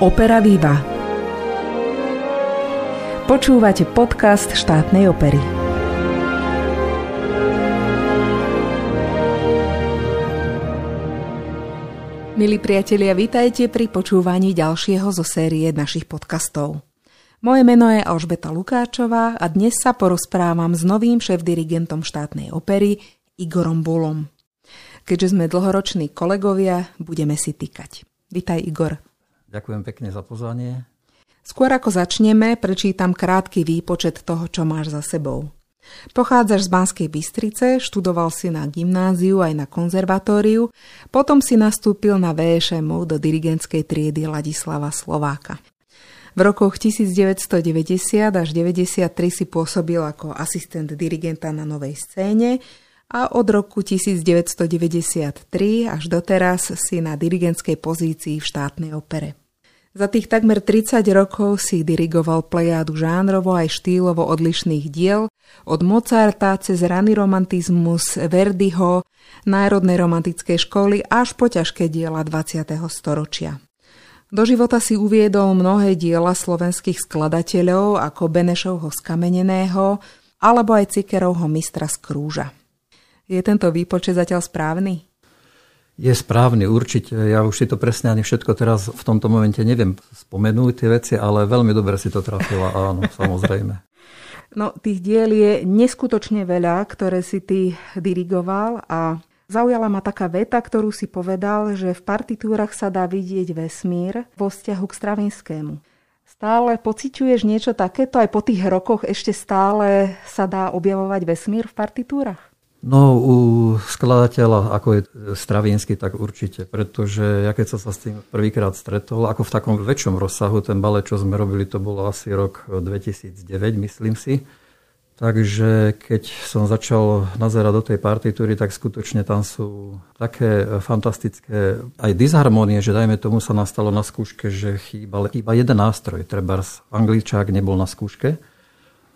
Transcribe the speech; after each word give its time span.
Opera 0.00 0.40
Viva. 0.40 0.80
Počúvate 3.28 3.84
podcast 3.84 4.48
štátnej 4.56 5.12
opery. 5.12 5.36
Milí 12.40 12.56
priatelia, 12.56 13.12
vítajte 13.12 13.68
pri 13.68 13.92
počúvaní 13.92 14.56
ďalšieho 14.56 15.12
zo 15.12 15.20
série 15.20 15.68
našich 15.68 16.08
podcastov. 16.08 16.80
Moje 17.44 17.60
meno 17.68 17.92
je 17.92 18.00
Alžbeta 18.00 18.48
Lukáčová 18.48 19.36
a 19.36 19.44
dnes 19.52 19.76
sa 19.76 19.92
porozprávam 19.92 20.72
s 20.72 20.80
novým 20.80 21.20
šéf-dirigentom 21.20 22.00
štátnej 22.00 22.56
opery 22.56 23.04
Igorom 23.36 23.84
Bulom. 23.84 24.32
Keďže 25.04 25.36
sme 25.36 25.44
dlhoroční 25.44 26.08
kolegovia, 26.16 26.88
budeme 26.96 27.36
si 27.36 27.52
týkať. 27.52 28.08
Vítaj 28.32 28.64
Igor. 28.64 29.09
Ďakujem 29.50 29.82
pekne 29.82 30.08
za 30.14 30.22
pozvanie. 30.22 30.86
Skôr 31.42 31.74
ako 31.74 31.90
začneme, 31.90 32.54
prečítam 32.54 33.10
krátky 33.10 33.66
výpočet 33.66 34.22
toho, 34.22 34.46
čo 34.46 34.62
máš 34.62 34.94
za 34.94 35.02
sebou. 35.02 35.50
Pochádzaš 36.14 36.68
z 36.68 36.70
Banskej 36.70 37.08
Bystrice, 37.10 37.66
študoval 37.82 38.30
si 38.30 38.46
na 38.52 38.62
gymnáziu 38.70 39.42
aj 39.42 39.52
na 39.58 39.66
konzervatóriu, 39.66 40.70
potom 41.10 41.42
si 41.42 41.58
nastúpil 41.58 42.14
na 42.14 42.30
VŠMU 42.30 43.08
do 43.10 43.18
dirigentskej 43.18 43.82
triedy 43.82 44.30
Ladislava 44.30 44.94
Slováka. 44.94 45.58
V 46.38 46.40
rokoch 46.46 46.78
1990 46.78 48.30
až 48.30 48.48
93 48.54 49.10
si 49.34 49.44
pôsobil 49.50 49.98
ako 49.98 50.30
asistent 50.30 50.94
dirigenta 50.94 51.50
na 51.50 51.66
novej 51.66 51.98
scéne 51.98 52.62
a 53.10 53.34
od 53.34 53.50
roku 53.50 53.82
1993 53.82 55.50
až 55.90 56.02
doteraz 56.06 56.70
si 56.78 57.02
na 57.02 57.18
dirigentskej 57.18 57.74
pozícii 57.82 58.38
v 58.38 58.46
štátnej 58.46 58.94
opere. 58.94 59.39
Za 59.90 60.06
tých 60.06 60.30
takmer 60.30 60.62
30 60.62 61.02
rokov 61.10 61.66
si 61.66 61.82
dirigoval 61.82 62.46
plejádu 62.46 62.94
žánrovo 62.94 63.58
aj 63.58 63.74
štýlovo 63.74 64.22
odlišných 64.22 64.86
diel, 64.86 65.26
od 65.66 65.80
Mozarta 65.82 66.54
cez 66.62 66.86
raný 66.86 67.18
romantizmus, 67.18 68.14
Verdiho, 68.14 69.02
národnej 69.50 69.98
romantickej 69.98 70.62
školy 70.62 71.02
až 71.10 71.34
po 71.34 71.50
ťažké 71.50 71.90
diela 71.90 72.22
20. 72.22 72.70
storočia. 72.86 73.58
Do 74.30 74.46
života 74.46 74.78
si 74.78 74.94
uviedol 74.94 75.58
mnohé 75.58 75.98
diela 75.98 76.38
slovenských 76.38 77.02
skladateľov 77.02 77.98
ako 77.98 78.30
Benešovho 78.30 78.94
skameneného 78.94 79.98
alebo 80.38 80.70
aj 80.70 80.94
Cikerovho 80.94 81.50
mistra 81.50 81.90
z 81.90 81.98
Krúža. 81.98 82.54
Je 83.26 83.42
tento 83.42 83.66
výpočet 83.74 84.14
zatiaľ 84.14 84.38
správny? 84.38 85.09
Je 86.00 86.16
správny, 86.16 86.64
určite. 86.64 87.12
Ja 87.12 87.44
už 87.44 87.60
si 87.60 87.66
to 87.68 87.76
presne 87.76 88.08
ani 88.08 88.24
všetko 88.24 88.56
teraz 88.56 88.88
v 88.88 89.02
tomto 89.04 89.28
momente 89.28 89.60
neviem 89.60 90.00
spomenúť 90.16 90.72
tie 90.72 90.88
veci, 90.88 91.14
ale 91.20 91.44
veľmi 91.44 91.76
dobre 91.76 92.00
si 92.00 92.08
to 92.08 92.24
trafila, 92.24 92.72
áno, 92.72 93.04
samozrejme. 93.20 93.84
No, 94.56 94.72
tých 94.80 95.04
diel 95.04 95.30
je 95.30 95.52
neskutočne 95.68 96.48
veľa, 96.48 96.88
ktoré 96.88 97.20
si 97.20 97.44
ty 97.44 97.76
dirigoval 98.00 98.80
a 98.88 99.20
zaujala 99.46 99.92
ma 99.92 100.00
taká 100.00 100.26
veta, 100.32 100.56
ktorú 100.56 100.88
si 100.88 101.04
povedal, 101.04 101.76
že 101.76 101.92
v 101.92 102.02
partitúrach 102.02 102.72
sa 102.72 102.88
dá 102.88 103.04
vidieť 103.04 103.52
vesmír 103.52 104.24
vo 104.40 104.48
vzťahu 104.48 104.84
k 104.88 104.96
Stravinskému. 104.96 105.74
Stále 106.24 106.80
pociťuješ 106.80 107.44
niečo 107.44 107.76
takéto? 107.76 108.16
Aj 108.16 108.30
po 108.32 108.40
tých 108.40 108.64
rokoch 108.64 109.04
ešte 109.04 109.36
stále 109.36 110.16
sa 110.24 110.48
dá 110.48 110.72
objavovať 110.72 111.28
vesmír 111.28 111.68
v 111.68 111.76
partitúrach? 111.76 112.49
No 112.80 113.12
u 113.20 113.34
skladateľa, 113.76 114.72
ako 114.72 114.88
je 114.96 115.00
Stravinsky, 115.36 116.00
tak 116.00 116.16
určite, 116.16 116.64
pretože 116.64 117.44
ja 117.44 117.52
keď 117.52 117.76
som 117.76 117.80
sa 117.80 117.92
s 117.92 118.00
tým 118.00 118.24
prvýkrát 118.32 118.72
stretol, 118.72 119.28
ako 119.28 119.44
v 119.44 119.52
takom 119.52 119.74
väčšom 119.76 120.16
rozsahu, 120.16 120.64
ten 120.64 120.80
balet, 120.80 121.04
čo 121.04 121.20
sme 121.20 121.36
robili, 121.36 121.68
to 121.68 121.76
bolo 121.76 122.08
asi 122.08 122.32
rok 122.32 122.64
2009, 122.72 123.36
myslím 123.84 124.16
si. 124.16 124.48
Takže 125.20 126.00
keď 126.00 126.32
som 126.48 126.64
začal 126.64 127.28
nazerať 127.36 127.72
do 127.76 127.82
tej 127.84 127.98
partitúry, 128.00 128.56
tak 128.56 128.72
skutočne 128.72 129.20
tam 129.28 129.44
sú 129.44 130.00
také 130.16 130.64
fantastické 130.80 131.84
aj 132.00 132.16
disharmonie, 132.16 132.80
že 132.80 132.96
dajme 132.96 133.20
tomu 133.20 133.44
sa 133.44 133.52
nastalo 133.52 133.92
na 133.92 134.00
skúške, 134.00 134.48
že 134.48 134.80
chýbal 134.80 135.28
iba 135.36 135.52
jeden 135.52 135.76
nástroj, 135.76 136.24
treba 136.24 136.64
angličák 136.88 137.52
nebol 137.52 137.76
na 137.76 137.84
skúške, 137.84 138.40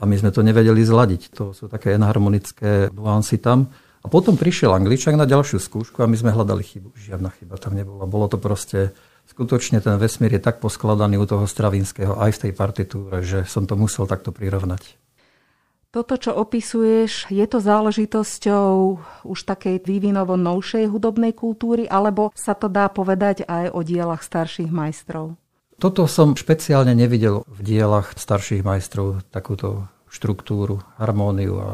a 0.05 0.09
my 0.09 0.21
sme 0.21 0.29
to 0.29 0.45
nevedeli 0.45 0.85
zladiť. 0.85 1.33
To 1.41 1.57
sú 1.57 1.65
také 1.73 1.97
enharmonické 1.97 2.93
nuancy 2.93 3.41
tam. 3.41 3.73
A 4.05 4.13
potom 4.13 4.37
prišiel 4.37 4.77
Angličak 4.77 5.17
na 5.17 5.25
ďalšiu 5.25 5.57
skúšku 5.57 6.05
a 6.05 6.11
my 6.11 6.13
sme 6.13 6.29
hľadali 6.29 6.61
chybu. 6.61 6.93
Žiadna 6.93 7.33
chyba 7.41 7.57
tam 7.57 7.73
nebola. 7.73 8.05
Bolo 8.05 8.29
to 8.29 8.37
proste, 8.37 8.93
skutočne 9.25 9.81
ten 9.81 9.97
vesmír 9.97 10.37
je 10.37 10.45
tak 10.45 10.61
poskladaný 10.61 11.17
u 11.17 11.25
toho 11.25 11.49
Stravinského 11.49 12.21
aj 12.21 12.37
v 12.37 12.41
tej 12.45 12.53
partitúre, 12.53 13.25
že 13.25 13.49
som 13.49 13.65
to 13.65 13.81
musel 13.81 14.05
takto 14.05 14.29
prirovnať. 14.29 15.01
Toto, 15.89 16.21
čo 16.21 16.37
opisuješ, 16.37 17.33
je 17.33 17.47
to 17.49 17.63
záležitosťou 17.65 18.73
už 19.25 19.39
takej 19.47 19.81
vývinovo 19.87 20.35
novšej 20.37 20.91
hudobnej 20.91 21.33
kultúry, 21.33 21.89
alebo 21.89 22.35
sa 22.37 22.53
to 22.53 22.69
dá 22.69 22.91
povedať 22.93 23.47
aj 23.49 23.73
o 23.73 23.81
dielach 23.81 24.21
starších 24.21 24.69
majstrov? 24.69 25.39
Toto 25.79 26.11
som 26.11 26.35
špeciálne 26.35 26.93
nevidel 26.99 27.47
v 27.47 27.61
dielach 27.63 28.11
starších 28.19 28.67
majstrov, 28.67 29.23
takúto 29.31 29.87
štruktúru, 30.15 30.87
harmóniu 30.95 31.55
a 31.59 31.71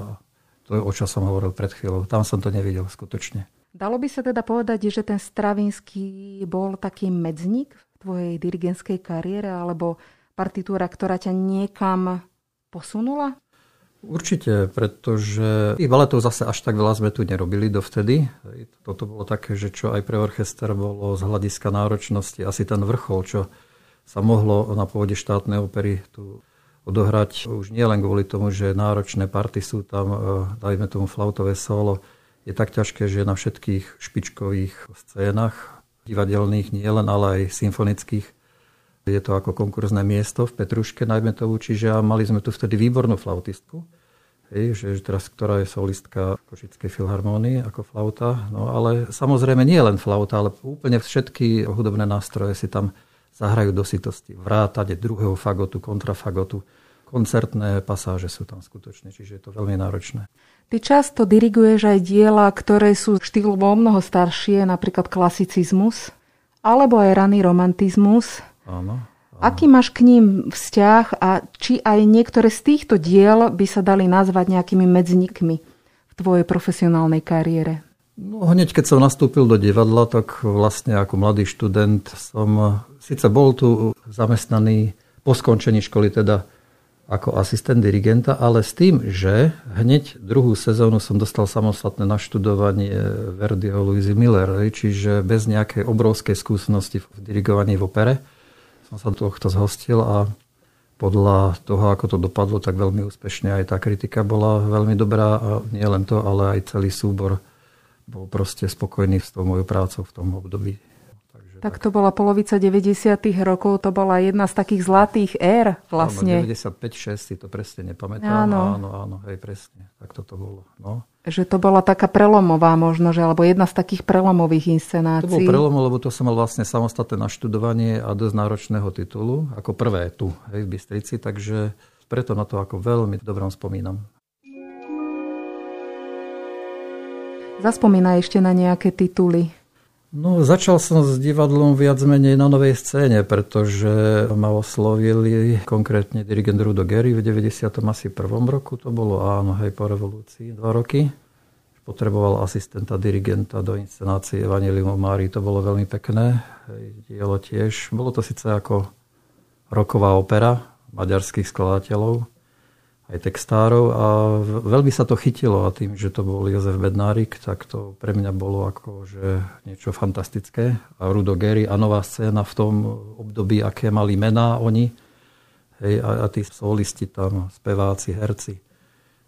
to 0.65 0.79
je, 0.79 0.81
o 0.81 0.91
čo 0.97 1.05
som 1.05 1.29
hovoril 1.29 1.53
pred 1.53 1.69
chvíľou. 1.77 2.09
Tam 2.09 2.25
som 2.25 2.41
to 2.41 2.49
nevidel 2.49 2.89
skutočne. 2.89 3.45
Dalo 3.71 4.01
by 4.01 4.09
sa 4.09 4.25
teda 4.25 4.41
povedať, 4.43 4.91
že 4.91 5.05
ten 5.05 5.21
Stravinský 5.21 6.41
bol 6.49 6.75
taký 6.81 7.13
medzník 7.13 7.77
v 7.77 7.95
tvojej 8.01 8.35
dirigentskej 8.41 8.99
kariére 8.99 9.53
alebo 9.53 10.01
partitúra, 10.35 10.89
ktorá 10.89 11.21
ťa 11.21 11.31
niekam 11.37 12.25
posunula? 12.73 13.37
Určite, 14.01 14.73
pretože 14.73 15.77
tých 15.77 15.93
baletov 15.93 16.25
zase 16.25 16.49
až 16.49 16.57
tak 16.65 16.73
veľa 16.73 16.97
sme 16.97 17.11
tu 17.13 17.21
nerobili 17.21 17.69
dovtedy. 17.69 18.33
Toto 18.81 19.05
bolo 19.05 19.29
také, 19.29 19.53
že 19.53 19.69
čo 19.69 19.93
aj 19.93 20.09
pre 20.09 20.17
orchester 20.17 20.73
bolo 20.73 21.13
z 21.21 21.29
hľadiska 21.29 21.69
náročnosti 21.69 22.41
asi 22.41 22.65
ten 22.65 22.81
vrchol, 22.81 23.21
čo 23.29 23.41
sa 24.09 24.25
mohlo 24.25 24.73
na 24.73 24.89
pôde 24.89 25.13
štátnej 25.13 25.61
opery 25.61 26.01
tu 26.17 26.41
odohrať. 26.89 27.47
Už 27.49 27.73
nie 27.73 27.85
len 27.85 28.01
kvôli 28.01 28.25
tomu, 28.25 28.49
že 28.51 28.73
náročné 28.73 29.29
party 29.29 29.61
sú 29.61 29.85
tam, 29.85 30.07
e, 30.11 30.19
dajme 30.61 30.87
tomu 30.89 31.07
flautové 31.07 31.53
solo, 31.53 32.01
je 32.49 32.57
tak 32.57 32.73
ťažké, 32.73 33.05
že 33.07 33.29
na 33.29 33.37
všetkých 33.37 34.01
špičkových 34.01 34.75
scénach, 34.97 35.85
divadelných 36.09 36.73
nielen, 36.73 37.07
ale 37.07 37.27
aj 37.47 37.53
symfonických, 37.53 38.27
je 39.05 39.21
to 39.21 39.33
ako 39.37 39.53
konkurzné 39.53 40.01
miesto 40.07 40.47
v 40.47 40.57
Petruške, 40.57 41.05
najmä 41.05 41.37
tomu, 41.37 41.59
čiže 41.61 42.01
mali 42.01 42.25
sme 42.25 42.41
tu 42.41 42.55
vtedy 42.55 42.79
výbornú 42.79 43.19
flautistku, 43.19 43.85
hej, 44.55 44.75
že 44.75 45.03
teraz, 45.03 45.31
ktorá 45.31 45.63
je 45.63 45.69
solistka 45.69 46.37
Košickej 46.51 46.91
filharmónii 46.91 47.63
ako 47.67 47.87
flauta, 47.87 48.51
no 48.51 48.71
ale 48.71 49.11
samozrejme 49.11 49.63
nie 49.67 49.81
len 49.81 49.97
flauta, 49.99 50.43
ale 50.43 50.55
úplne 50.63 50.99
všetky 50.99 51.67
hudobné 51.67 52.07
nástroje 52.07 52.55
si 52.55 52.67
tam 52.67 52.95
zahrajú 53.41 53.73
do 53.73 53.83
sitosti. 53.83 54.37
Vrátade 54.37 55.01
druhého 55.01 55.33
fagotu, 55.33 55.81
kontrafagotu, 55.81 56.61
koncertné 57.09 57.81
pasáže 57.81 58.29
sú 58.29 58.45
tam 58.45 58.61
skutočne, 58.61 59.11
čiže 59.11 59.41
je 59.41 59.43
to 59.43 59.51
veľmi 59.57 59.81
náročné. 59.81 60.29
Ty 60.71 60.77
často 60.79 61.27
diriguješ 61.27 61.83
aj 61.83 61.99
diela, 62.07 62.47
ktoré 62.53 62.95
sú 62.95 63.19
štýlovo 63.19 63.75
mnoho 63.75 63.99
staršie, 63.99 64.63
napríklad 64.69 65.11
klasicizmus, 65.11 66.15
alebo 66.63 67.03
aj 67.03 67.17
raný 67.17 67.43
romantizmus. 67.43 68.45
Áno. 68.69 69.03
Aký 69.41 69.67
máš 69.67 69.89
k 69.91 70.05
ním 70.05 70.53
vzťah 70.53 71.17
a 71.17 71.43
či 71.57 71.81
aj 71.81 72.05
niektoré 72.05 72.53
z 72.53 72.61
týchto 72.61 73.01
diel 73.01 73.49
by 73.49 73.67
sa 73.67 73.81
dali 73.81 74.05
nazvať 74.05 74.53
nejakými 74.53 74.85
medznikmi 74.85 75.57
v 76.07 76.13
tvojej 76.13 76.45
profesionálnej 76.45 77.25
kariére? 77.25 77.90
No 78.21 78.45
hneď 78.45 78.77
keď 78.77 78.85
som 78.85 79.01
nastúpil 79.01 79.49
do 79.49 79.57
divadla, 79.57 80.05
tak 80.05 80.45
vlastne 80.45 80.93
ako 81.01 81.17
mladý 81.17 81.49
študent 81.49 82.05
som 82.13 82.85
síce 83.01 83.25
bol 83.33 83.57
tu 83.57 83.97
zamestnaný 84.13 84.93
po 85.25 85.33
skončení 85.33 85.81
školy 85.81 86.13
teda 86.13 86.45
ako 87.11 87.35
asistent 87.41 87.83
dirigenta, 87.83 88.39
ale 88.39 88.63
s 88.63 88.71
tým, 88.71 89.03
že 89.11 89.51
hneď 89.75 90.21
druhú 90.23 90.55
sezónu 90.55 91.03
som 91.03 91.19
dostal 91.19 91.49
samostatné 91.49 92.07
naštudovanie 92.07 92.95
Verdiho 93.35 93.83
Louise 93.83 94.15
Miller, 94.15 94.69
čiže 94.71 95.27
bez 95.27 95.51
nejakej 95.51 95.89
obrovskej 95.91 96.39
skúsenosti 96.39 97.03
v 97.03 97.07
dirigovaní 97.19 97.75
v 97.75 97.89
opere. 97.91 98.15
Som 98.87 99.03
sa 99.03 99.11
tohto 99.11 99.51
zhostil 99.51 99.99
a 99.99 100.31
podľa 101.03 101.59
toho, 101.67 101.91
ako 101.91 102.05
to 102.15 102.17
dopadlo, 102.21 102.63
tak 102.63 102.79
veľmi 102.79 103.03
úspešne 103.09 103.59
aj 103.59 103.75
tá 103.75 103.83
kritika 103.83 104.23
bola 104.23 104.63
veľmi 104.63 104.95
dobrá 104.95 105.41
a 105.41 105.51
nie 105.73 105.83
len 105.83 106.07
to, 106.07 106.23
ale 106.23 106.61
aj 106.61 106.77
celý 106.77 106.95
súbor 106.95 107.43
bol 108.11 108.29
proste 108.29 108.67
spokojný 108.69 109.23
s 109.23 109.33
tou 109.33 109.47
mojou 109.47 109.65
prácou 109.65 110.03
v 110.05 110.13
tom 110.13 110.35
období. 110.37 110.77
Takže 111.31 111.65
tak 111.65 111.81
to 111.81 111.89
bola 111.95 112.11
polovica 112.13 112.59
90. 112.59 113.17
rokov, 113.47 113.87
to 113.87 113.95
bola 113.95 114.19
jedna 114.19 114.51
z 114.51 114.55
takých 114.59 114.83
zlatých 114.85 115.33
ér 115.39 115.81
vlastne. 115.89 116.43
Áno, 116.43 116.51
95-6 116.51 117.17
si 117.17 117.35
to 117.39 117.47
presne 117.47 117.95
nepamätám. 117.95 118.51
Áno. 118.51 118.77
áno, 118.77 118.89
áno, 118.93 119.17
hej, 119.31 119.39
presne. 119.39 119.89
Tak 120.03 120.11
tak 120.11 120.27
toto 120.27 120.35
bolo. 120.35 120.61
No. 120.83 121.07
Že 121.23 121.47
to 121.47 121.63
bola 121.63 121.87
taká 121.87 122.11
prelomová 122.11 122.75
možno, 122.75 123.15
že, 123.15 123.23
alebo 123.23 123.47
jedna 123.47 123.71
z 123.71 123.79
takých 123.79 124.03
prelomových 124.03 124.75
inscenácií. 124.75 125.31
To 125.31 125.39
bol 125.39 125.47
prelom, 125.47 125.79
lebo 125.87 126.03
to 126.03 126.11
som 126.11 126.27
mal 126.27 126.35
vlastne 126.35 126.67
samostatné 126.67 127.15
naštudovanie 127.15 128.03
a 128.03 128.11
dosť 128.19 128.35
náročného 128.35 128.91
titulu, 128.91 129.47
ako 129.55 129.71
prvé 129.79 130.11
tu 130.11 130.35
hej, 130.51 130.67
v 130.67 130.69
Bystrici, 130.75 131.23
takže 131.23 131.79
preto 132.11 132.35
na 132.35 132.43
to 132.43 132.59
ako 132.59 132.83
veľmi 132.83 133.23
dobrom 133.23 133.55
spomínam. 133.55 134.03
Zaspomínaj 137.61 138.25
ešte 138.25 138.41
na 138.41 138.57
nejaké 138.57 138.89
tituly. 138.89 139.53
No, 140.11 140.43
začal 140.43 140.83
som 140.83 141.07
s 141.07 141.23
divadlom 141.23 141.79
viac 141.79 142.03
menej 142.03 142.35
na 142.35 142.51
novej 142.51 142.75
scéne, 142.75 143.23
pretože 143.23 144.27
ma 144.35 144.51
oslovili 144.51 145.63
konkrétne 145.63 146.27
dirigent 146.27 146.59
Rudo 146.59 146.83
Gary 146.83 147.15
v 147.15 147.23
90. 147.23 147.71
asi 147.87 148.11
prvom 148.11 148.49
roku, 148.51 148.75
to 148.75 148.91
bolo 148.91 149.23
áno, 149.23 149.55
hej, 149.63 149.71
po 149.71 149.87
revolúcii, 149.87 150.57
dva 150.57 150.75
roky. 150.75 151.07
Potreboval 151.87 152.43
asistenta 152.43 152.99
dirigenta 152.99 153.63
do 153.63 153.79
inscenácie 153.79 154.43
Evangelium 154.43 154.99
Mári, 154.99 155.31
to 155.31 155.39
bolo 155.39 155.63
veľmi 155.63 155.87
pekné, 155.87 156.43
hej, 156.75 156.85
dielo 157.07 157.39
tiež. 157.39 157.95
Bolo 157.95 158.11
to 158.11 158.19
síce 158.19 158.51
ako 158.51 158.91
roková 159.71 160.19
opera 160.19 160.75
maďarských 160.91 161.47
skladateľov, 161.47 162.27
aj 163.11 163.19
textárov 163.27 163.85
a 163.91 164.05
veľmi 164.47 164.95
sa 164.95 165.03
to 165.03 165.19
chytilo 165.19 165.67
a 165.67 165.75
tým, 165.75 165.99
že 165.99 166.15
to 166.15 166.23
bol 166.23 166.47
Jozef 166.47 166.79
Bednárik, 166.79 167.43
tak 167.43 167.67
to 167.67 167.99
pre 167.99 168.15
mňa 168.15 168.31
bolo 168.31 168.71
ako 168.71 169.03
že 169.03 169.43
niečo 169.67 169.91
fantastické. 169.91 170.79
A 171.03 171.11
Rudo 171.11 171.35
Gary 171.35 171.67
a 171.67 171.75
nová 171.75 172.07
scéna 172.07 172.47
v 172.47 172.53
tom 172.55 172.75
období, 173.19 173.67
aké 173.67 173.91
mali 173.91 174.15
mená 174.15 174.63
oni 174.63 174.95
hej, 175.83 175.95
a, 175.99 176.25
a 176.25 176.27
tí 176.31 176.47
solisti 176.47 177.11
tam, 177.11 177.51
speváci, 177.51 178.15
herci. 178.15 178.55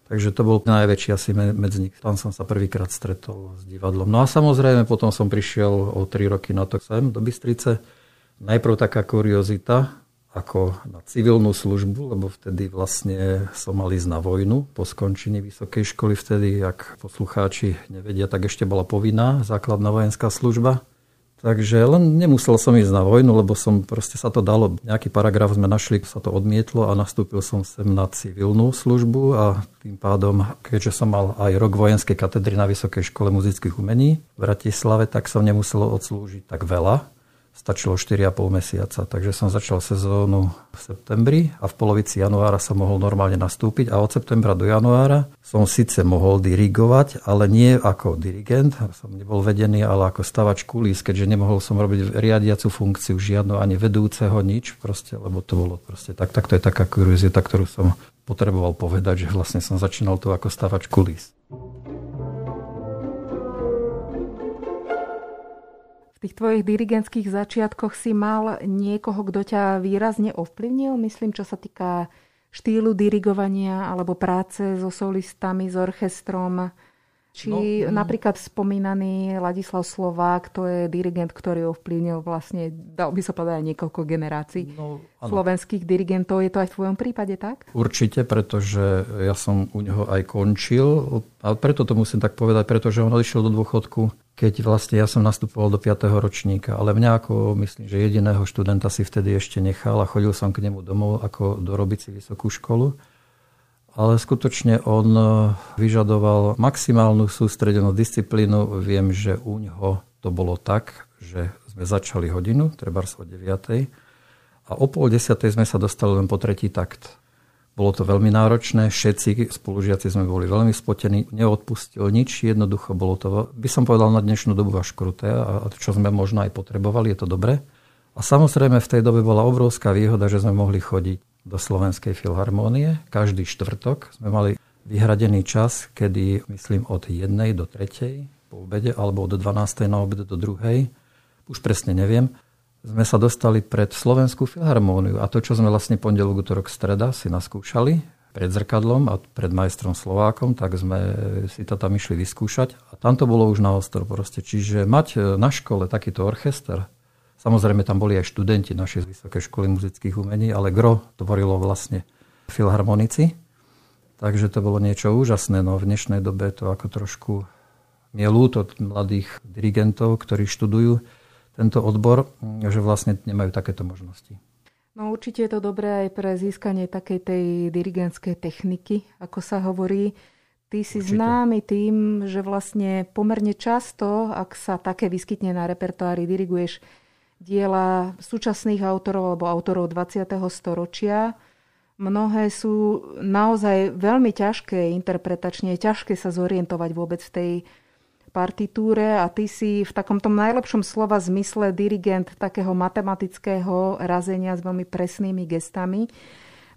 Takže 0.07 0.29
to 0.37 0.45
bol 0.45 0.61
najväčší 0.61 1.11
asi 1.17 1.33
medzi. 1.33 1.89
Tam 2.05 2.21
som 2.21 2.37
sa 2.37 2.45
prvýkrát 2.45 2.93
stretol 2.93 3.57
s 3.57 3.65
divadlom. 3.65 4.05
No 4.05 4.21
a 4.21 4.29
samozrejme 4.29 4.85
potom 4.85 5.09
som 5.09 5.33
prišiel 5.33 5.73
o 5.73 6.05
tri 6.05 6.29
roky 6.29 6.53
na 6.53 6.69
to 6.69 6.77
sem 6.77 7.09
do 7.09 7.25
Bystrice. 7.25 7.81
Najprv 8.43 8.75
taká 8.77 9.09
kuriozita, 9.09 10.02
ako 10.33 10.81
na 10.89 11.05
civilnú 11.05 11.53
službu, 11.53 12.17
lebo 12.17 12.33
vtedy 12.33 12.73
vlastne 12.73 13.49
som 13.53 13.77
mal 13.77 13.93
ísť 13.93 14.09
na 14.09 14.19
vojnu 14.25 14.65
po 14.73 14.89
skončení 14.89 15.45
vysokej 15.45 15.93
školy. 15.93 16.17
Vtedy, 16.17 16.65
ak 16.65 16.97
poslucháči 17.05 17.77
nevedia, 17.93 18.25
tak 18.25 18.49
ešte 18.49 18.65
bola 18.65 18.83
povinná 18.83 19.45
základná 19.45 19.93
vojenská 19.93 20.33
služba. 20.33 20.81
Takže 21.43 21.83
len 21.85 22.23
nemusel 22.23 22.55
som 22.55 22.79
ísť 22.79 22.95
na 22.95 23.03
vojnu, 23.03 23.35
lebo 23.35 23.59
som 23.59 23.83
proste 23.83 24.15
sa 24.15 24.31
to 24.31 24.47
dalo. 24.47 24.79
Nejaký 24.87 25.11
paragraf 25.11 25.59
sme 25.59 25.67
našli, 25.67 25.99
sa 26.07 26.23
to 26.23 26.31
odmietlo 26.31 26.87
a 26.87 26.95
nastúpil 26.95 27.43
som 27.43 27.67
sem 27.67 27.83
na 27.83 28.07
civilnú 28.07 28.71
službu 28.71 29.23
a 29.35 29.45
tým 29.83 29.99
pádom, 29.99 30.47
keďže 30.63 31.03
som 31.03 31.11
mal 31.11 31.35
aj 31.43 31.59
rok 31.59 31.75
vojenskej 31.75 32.15
katedry 32.15 32.55
na 32.55 32.71
Vysokej 32.71 33.11
škole 33.11 33.35
muzických 33.35 33.75
umení 33.75 34.23
v 34.23 34.39
Bratislave, 34.39 35.11
tak 35.11 35.27
som 35.27 35.43
nemusel 35.43 35.83
odslúžiť 35.83 36.47
tak 36.47 36.63
veľa 36.63 37.12
stačilo 37.53 37.95
4,5 37.95 38.33
mesiaca. 38.49 39.05
Takže 39.07 39.31
som 39.31 39.53
začal 39.53 39.79
sezónu 39.79 40.51
v 40.73 40.79
septembri 40.81 41.41
a 41.61 41.69
v 41.69 41.75
polovici 41.77 42.19
januára 42.19 42.57
som 42.57 42.81
mohol 42.81 42.99
normálne 42.99 43.37
nastúpiť 43.39 43.93
a 43.93 44.01
od 44.01 44.11
septembra 44.11 44.57
do 44.57 44.65
januára 44.65 45.29
som 45.45 45.69
síce 45.69 46.01
mohol 46.03 46.41
dirigovať, 46.41 47.23
ale 47.29 47.47
nie 47.47 47.77
ako 47.77 48.17
dirigent, 48.17 48.75
som 48.97 49.13
nebol 49.13 49.45
vedený, 49.45 49.85
ale 49.85 50.11
ako 50.11 50.25
stavač 50.25 50.65
kulís, 50.65 51.05
keďže 51.05 51.29
nemohol 51.29 51.61
som 51.61 51.77
robiť 51.77 52.17
riadiacu 52.17 52.73
funkciu 52.73 53.21
žiadnu 53.21 53.61
ani 53.61 53.77
vedúceho, 53.77 54.41
nič, 54.41 54.81
proste, 54.81 55.21
lebo 55.21 55.45
to 55.45 55.55
bolo 55.55 55.77
proste 55.77 56.17
tak. 56.17 56.33
Tak 56.33 56.49
to 56.49 56.57
je 56.57 56.63
taká 56.65 56.89
kuriozita, 56.89 57.45
ktorú 57.45 57.69
som 57.69 57.87
potreboval 58.25 58.73
povedať, 58.73 59.29
že 59.29 59.35
vlastne 59.35 59.61
som 59.61 59.77
začínal 59.77 60.17
tu 60.17 60.33
ako 60.33 60.49
stavač 60.49 60.89
kulís. 60.89 61.37
Tých 66.23 66.39
tvojich 66.39 66.63
dirigentských 66.63 67.27
začiatkoch 67.27 67.99
si 67.99 68.15
mal 68.15 68.63
niekoho, 68.63 69.27
kto 69.27 69.43
ťa 69.43 69.63
výrazne 69.83 70.31
ovplyvnil? 70.31 70.95
Myslím, 70.95 71.35
čo 71.35 71.43
sa 71.43 71.59
týka 71.59 72.07
štýlu 72.53 72.93
dirigovania 72.93 73.89
alebo 73.89 74.15
práce 74.15 74.77
so 74.79 74.93
solistami, 74.93 75.73
s 75.73 75.75
orchestrom. 75.75 76.71
Či 77.33 77.49
no, 77.49 77.65
mm. 77.65 77.97
napríklad 77.97 78.37
spomínaný 78.37 79.41
Ladislav 79.41 79.89
Slovák, 79.89 80.53
to 80.53 80.69
je 80.69 80.81
dirigent, 80.93 81.33
ktorý 81.33 81.73
ovplyvnil 81.73 82.21
vlastne, 82.21 82.69
dal 82.69 83.09
by 83.09 83.25
sa 83.25 83.33
povedať, 83.33 83.57
aj 83.57 83.67
niekoľko 83.73 84.01
generácií 84.05 84.77
no, 84.77 85.01
slovenských 85.25 85.89
dirigentov. 85.89 86.45
Je 86.45 86.53
to 86.53 86.61
aj 86.61 86.69
v 86.69 86.75
tvojom 86.77 86.97
prípade 87.01 87.41
tak? 87.41 87.73
Určite, 87.73 88.29
pretože 88.29 89.09
ja 89.17 89.33
som 89.33 89.73
u 89.73 89.81
neho 89.81 90.05
aj 90.13 90.29
končil. 90.29 91.25
A 91.41 91.57
preto 91.57 91.89
to 91.89 91.97
musím 91.97 92.21
tak 92.21 92.37
povedať, 92.37 92.69
pretože 92.69 93.01
on 93.01 93.17
odišiel 93.17 93.49
do 93.49 93.51
dôchodku 93.57 94.13
keď 94.33 94.65
vlastne 94.65 94.97
ja 94.97 95.05
som 95.05 95.21
nastupoval 95.21 95.69
do 95.69 95.79
5. 95.79 96.09
ročníka. 96.09 96.75
Ale 96.75 96.97
mňa 96.97 97.11
ako, 97.21 97.53
myslím, 97.61 97.85
že 97.87 98.01
jediného 98.01 98.43
študenta 98.49 98.89
si 98.89 99.05
vtedy 99.05 99.37
ešte 99.37 99.61
nechal 99.61 100.01
a 100.01 100.09
chodil 100.09 100.33
som 100.33 100.51
k 100.51 100.65
nemu 100.65 100.81
domov 100.81 101.21
ako 101.21 101.61
dorobiť 101.61 101.99
si 102.01 102.11
vysokú 102.11 102.49
školu. 102.49 102.97
Ale 103.93 104.17
skutočne 104.17 104.81
on 104.89 105.09
e, 105.13 105.25
vyžadoval 105.77 106.57
maximálnu 106.57 107.29
sústredenú 107.29 107.93
disciplínu. 107.93 108.81
Viem, 108.81 109.13
že 109.13 109.37
u 109.37 109.61
ňoho 109.61 110.01
to 110.25 110.33
bolo 110.33 110.57
tak, 110.57 111.13
že 111.21 111.53
sme 111.69 111.85
začali 111.85 112.33
hodinu, 112.33 112.73
treba 112.73 113.05
o 113.05 113.25
9. 113.25 113.37
A 114.69 114.73
o 114.81 114.87
pol 114.89 115.13
desiatej 115.13 115.61
sme 115.61 115.69
sa 115.69 115.77
dostali 115.77 116.17
len 116.17 116.25
po 116.25 116.41
tretí 116.41 116.73
takt. 116.73 117.21
Bolo 117.73 117.91
to 117.97 118.05
veľmi 118.05 118.29
náročné, 118.29 118.93
všetci 118.93 119.49
spolužiaci 119.49 120.13
sme 120.13 120.29
boli 120.29 120.45
veľmi 120.45 120.77
spotení, 120.77 121.33
neodpustil 121.33 122.05
nič, 122.13 122.45
jednoducho 122.45 122.93
bolo 122.93 123.17
to, 123.17 123.29
by 123.57 123.69
som 123.69 123.89
povedal 123.89 124.13
na 124.13 124.21
dnešnú 124.21 124.53
dobu 124.53 124.77
až 124.77 124.93
kruté 124.93 125.33
a 125.33 125.73
čo 125.73 125.97
sme 125.97 126.13
možno 126.13 126.45
aj 126.45 126.53
potrebovali, 126.53 127.17
je 127.17 127.25
to 127.25 127.27
dobre. 127.27 127.65
A 128.13 128.21
samozrejme 128.21 128.77
v 128.77 128.91
tej 128.93 129.01
dobe 129.01 129.25
bola 129.25 129.49
obrovská 129.49 129.97
výhoda, 129.97 130.29
že 130.29 130.45
sme 130.45 130.53
mohli 130.53 130.85
chodiť 130.85 131.49
do 131.49 131.57
Slovenskej 131.57 132.13
filharmónie. 132.13 133.01
Každý 133.09 133.49
štvrtok 133.49 134.21
sme 134.21 134.29
mali 134.29 134.51
vyhradený 134.85 135.41
čas, 135.41 135.89
kedy 135.97 136.45
myslím 136.53 136.85
od 136.93 137.09
jednej 137.09 137.57
do 137.57 137.65
tretej 137.65 138.29
po 138.53 138.69
obede 138.69 138.93
alebo 138.93 139.25
od 139.25 139.41
12. 139.41 139.89
na 139.89 140.05
obed 140.05 140.29
do 140.29 140.37
druhej. 140.37 140.93
Už 141.49 141.65
presne 141.65 141.97
neviem 141.97 142.29
sme 142.83 143.07
sa 143.07 143.15
dostali 143.15 143.63
pred 143.63 143.95
Slovenskú 143.95 144.43
filharmóniu 144.47 145.23
a 145.23 145.31
to, 145.31 145.39
čo 145.39 145.55
sme 145.55 145.71
vlastne 145.71 145.99
pondelok, 145.99 146.43
útorok, 146.43 146.67
streda 146.67 147.15
si 147.15 147.31
naskúšali 147.31 148.03
pred 148.33 148.49
zrkadlom 148.51 149.13
a 149.13 149.21
pred 149.21 149.53
majstrom 149.55 149.95
Slovákom, 149.95 150.59
tak 150.59 150.75
sme 150.75 150.99
si 151.53 151.63
to 151.63 151.79
tam 151.79 151.95
išli 151.95 152.19
vyskúšať 152.19 152.75
a 152.91 152.99
tam 152.99 153.15
to 153.15 153.29
bolo 153.29 153.47
už 153.53 153.63
na 153.63 153.77
ostro 153.77 154.03
proste. 154.03 154.43
Čiže 154.43 154.89
mať 154.89 155.37
na 155.39 155.53
škole 155.53 155.87
takýto 155.87 156.27
orchester, 156.27 156.89
samozrejme 157.39 157.87
tam 157.87 158.03
boli 158.03 158.19
aj 158.19 158.27
študenti 158.27 158.73
našej 158.75 159.05
Vysokej 159.05 159.47
školy 159.47 159.71
muzických 159.71 160.17
umení, 160.19 160.51
ale 160.51 160.75
gro 160.75 161.07
tvorilo 161.21 161.61
vlastne 161.61 162.03
filharmonici, 162.51 163.37
takže 164.19 164.51
to 164.51 164.59
bolo 164.65 164.83
niečo 164.83 165.15
úžasné. 165.15 165.63
No 165.63 165.79
v 165.79 165.87
dnešnej 165.87 166.19
dobe 166.25 166.51
to 166.51 166.73
ako 166.73 166.87
trošku 166.89 167.33
mielú 168.17 168.49
to 168.49 168.65
mladých 168.81 169.29
dirigentov, 169.45 170.19
ktorí 170.19 170.49
študujú, 170.49 171.05
tento 171.57 171.79
odbor, 171.85 172.33
že 172.65 172.81
vlastne 172.81 173.21
nemajú 173.29 173.53
takéto 173.53 173.85
možnosti. 173.85 174.37
No 174.93 175.09
určite 175.09 175.49
je 175.49 175.51
to 175.57 175.61
dobré 175.65 176.05
aj 176.05 176.09
pre 176.13 176.37
získanie 176.37 176.85
takej 176.85 177.19
tej 177.25 177.45
dirigentskej 177.73 178.37
techniky, 178.37 179.09
ako 179.21 179.41
sa 179.41 179.65
hovorí. 179.65 180.13
Ty 180.69 180.85
si 180.85 181.01
určite. 181.01 181.17
známy 181.17 181.59
tým, 181.65 181.97
že 182.29 182.41
vlastne 182.41 183.05
pomerne 183.13 183.53
často, 183.53 184.33
ak 184.33 184.57
sa 184.57 184.81
také 184.81 185.09
vyskytne 185.13 185.53
na 185.53 185.69
repertoári, 185.69 186.25
diriguješ 186.25 186.81
diela 187.43 188.17
súčasných 188.21 188.81
autorov 188.81 189.37
alebo 189.37 189.49
autorov 189.49 189.93
20. 189.93 190.25
storočia. 190.49 191.37
Mnohé 192.01 192.49
sú 192.49 193.05
naozaj 193.21 193.97
veľmi 194.01 194.33
ťažké 194.33 194.97
interpretačne, 194.97 195.77
ťažké 195.77 196.17
sa 196.17 196.33
zorientovať 196.33 196.91
vôbec 196.97 197.21
v 197.21 197.33
tej 197.33 197.51
partitúre 198.33 199.21
a 199.21 199.29
ty 199.29 199.45
si 199.45 199.85
v 199.85 199.93
takom 199.93 200.17
tom 200.17 200.33
najlepšom 200.35 200.81
slova 200.81 201.21
zmysle 201.21 201.71
dirigent 201.71 202.33
takého 202.41 202.73
matematického 202.73 204.01
razenia 204.01 204.57
s 204.57 204.65
veľmi 204.65 204.89
presnými 204.89 205.45
gestami. 205.45 206.09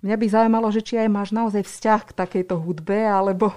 Mňa 0.06 0.22
by 0.22 0.28
zaujímalo, 0.30 0.70
že 0.70 0.86
či 0.86 1.02
aj 1.02 1.10
máš 1.10 1.34
naozaj 1.34 1.66
vzťah 1.66 2.02
k 2.06 2.12
takejto 2.14 2.62
hudbe, 2.62 3.10
alebo, 3.10 3.50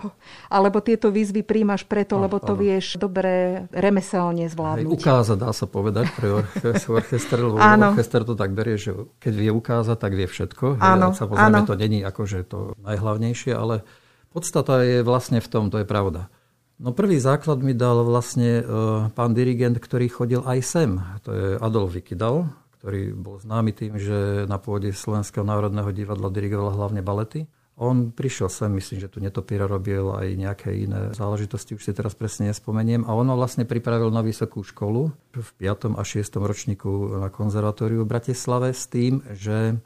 alebo 0.49 0.81
tieto 0.81 1.13
výzvy 1.13 1.45
príjmaš 1.45 1.85
preto, 1.85 2.17
no, 2.17 2.25
lebo 2.25 2.41
to 2.41 2.57
áno. 2.57 2.65
vieš 2.65 2.97
dobre 2.97 3.67
remeselne 3.69 4.49
zvládnuť. 4.49 4.89
Aj 4.89 4.97
ukázať, 4.97 5.37
dá 5.37 5.53
sa 5.53 5.69
povedať, 5.69 6.09
pre 6.17 6.41
orchester, 6.97 7.37
lebo 7.45 7.61
áno. 7.61 7.93
orchester 7.93 8.25
to 8.25 8.33
tak 8.33 8.57
berie, 8.57 8.81
že 8.81 8.97
keď 9.21 9.33
vie 9.37 9.53
ukázať, 9.53 9.97
tak 10.01 10.17
vie 10.17 10.25
všetko. 10.25 10.81
Áno, 10.81 11.13
Samozrejme, 11.13 11.69
to 11.69 11.77
není 11.77 12.01
akože 12.01 12.49
to 12.49 12.73
najhlavnejšie, 12.81 13.53
ale 13.53 13.85
podstata 14.33 14.81
je 14.89 15.05
vlastne 15.05 15.45
v 15.45 15.49
tom, 15.53 15.69
to 15.69 15.85
je 15.85 15.87
pravda. 15.91 16.33
No 16.79 16.95
prvý 16.95 17.19
základ 17.19 17.59
mi 17.59 17.75
dal 17.75 18.07
vlastne 18.07 18.63
uh, 18.63 19.11
pán 19.11 19.35
dirigent, 19.35 19.75
ktorý 19.83 20.07
chodil 20.07 20.41
aj 20.47 20.59
sem. 20.63 20.91
To 21.27 21.31
je 21.35 21.47
Adolf 21.59 21.91
Vikidal, 21.91 22.47
ktorý 22.79 23.19
bol 23.19 23.43
známy 23.43 23.75
tým, 23.75 23.99
že 23.99 24.47
na 24.47 24.63
pôde 24.63 24.95
Slovenského 24.95 25.43
národného 25.43 25.91
divadla 25.91 26.31
dirigoval 26.31 26.79
hlavne 26.79 27.03
balety. 27.03 27.51
On 27.79 28.11
prišiel 28.11 28.51
sem, 28.51 28.71
myslím, 28.75 28.99
že 28.99 29.11
tu 29.11 29.19
Netopíra 29.23 29.67
robil 29.67 30.03
aj 30.11 30.27
nejaké 30.35 30.71
iné 30.75 31.15
záležitosti, 31.15 31.79
už 31.79 31.83
si 31.83 31.95
teraz 31.95 32.15
presne 32.15 32.51
nespomeniem. 32.51 33.07
A 33.07 33.15
on 33.15 33.31
vlastne 33.35 33.63
pripravil 33.67 34.11
na 34.11 34.23
vysokú 34.23 34.67
školu 34.67 35.15
v 35.35 35.51
5. 35.63 35.95
a 35.95 36.03
6. 36.03 36.23
ročníku 36.43 37.23
na 37.23 37.31
konzervatóriu 37.31 38.03
v 38.03 38.11
Bratislave 38.11 38.75
s 38.75 38.91
tým, 38.91 39.23
že 39.31 39.79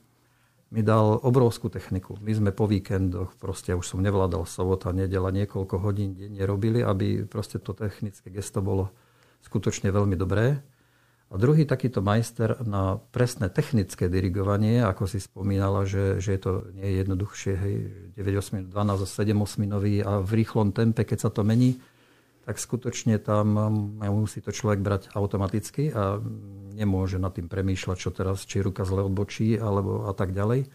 mi 0.73 0.81
dal 0.81 1.21
obrovskú 1.21 1.69
techniku. 1.69 2.17
My 2.25 2.33
sme 2.33 2.51
po 2.51 2.65
víkendoch, 2.65 3.37
proste 3.37 3.77
už 3.77 3.85
som 3.85 4.01
nevládal 4.01 4.49
sobota, 4.49 4.89
nedela, 4.89 5.29
niekoľko 5.29 5.77
hodín 5.77 6.17
denne 6.17 6.41
robili, 6.49 6.81
aby 6.81 7.29
proste 7.29 7.61
to 7.61 7.77
technické 7.77 8.33
gesto 8.33 8.65
bolo 8.65 8.89
skutočne 9.45 9.93
veľmi 9.93 10.17
dobré. 10.17 10.65
A 11.33 11.41
druhý 11.41 11.65
takýto 11.65 12.05
majster 12.05 12.61
na 12.65 13.01
presné 13.13 13.49
technické 13.53 14.09
dirigovanie, 14.09 14.85
ako 14.85 15.09
si 15.09 15.21
spomínala, 15.21 15.85
že, 15.89 16.21
že 16.21 16.37
je 16.37 16.41
to 16.41 16.53
nie 16.77 16.89
je 16.89 16.95
jednoduchšie, 17.05 17.53
hej, 17.57 17.75
9 18.21 18.69
8 18.69 18.73
12 18.73 19.09
7 19.09 19.33
8 19.33 20.05
a 20.05 20.13
v 20.21 20.31
rýchlom 20.33 20.77
tempe, 20.77 21.05
keď 21.05 21.29
sa 21.29 21.31
to 21.33 21.41
mení, 21.45 21.81
tak 22.43 22.59
skutočne 22.59 23.23
tam 23.23 23.55
musí 24.03 24.43
to 24.43 24.51
človek 24.51 24.83
brať 24.83 25.03
automaticky 25.15 25.95
a 25.95 26.19
nemôže 26.75 27.23
nad 27.23 27.31
tým 27.31 27.47
premýšľať, 27.47 27.97
čo 27.99 28.11
teraz, 28.11 28.43
či 28.43 28.59
ruka 28.59 28.83
zle 28.83 29.07
odbočí, 29.07 29.55
alebo 29.55 30.11
a 30.11 30.13
tak 30.15 30.35
ďalej. 30.35 30.67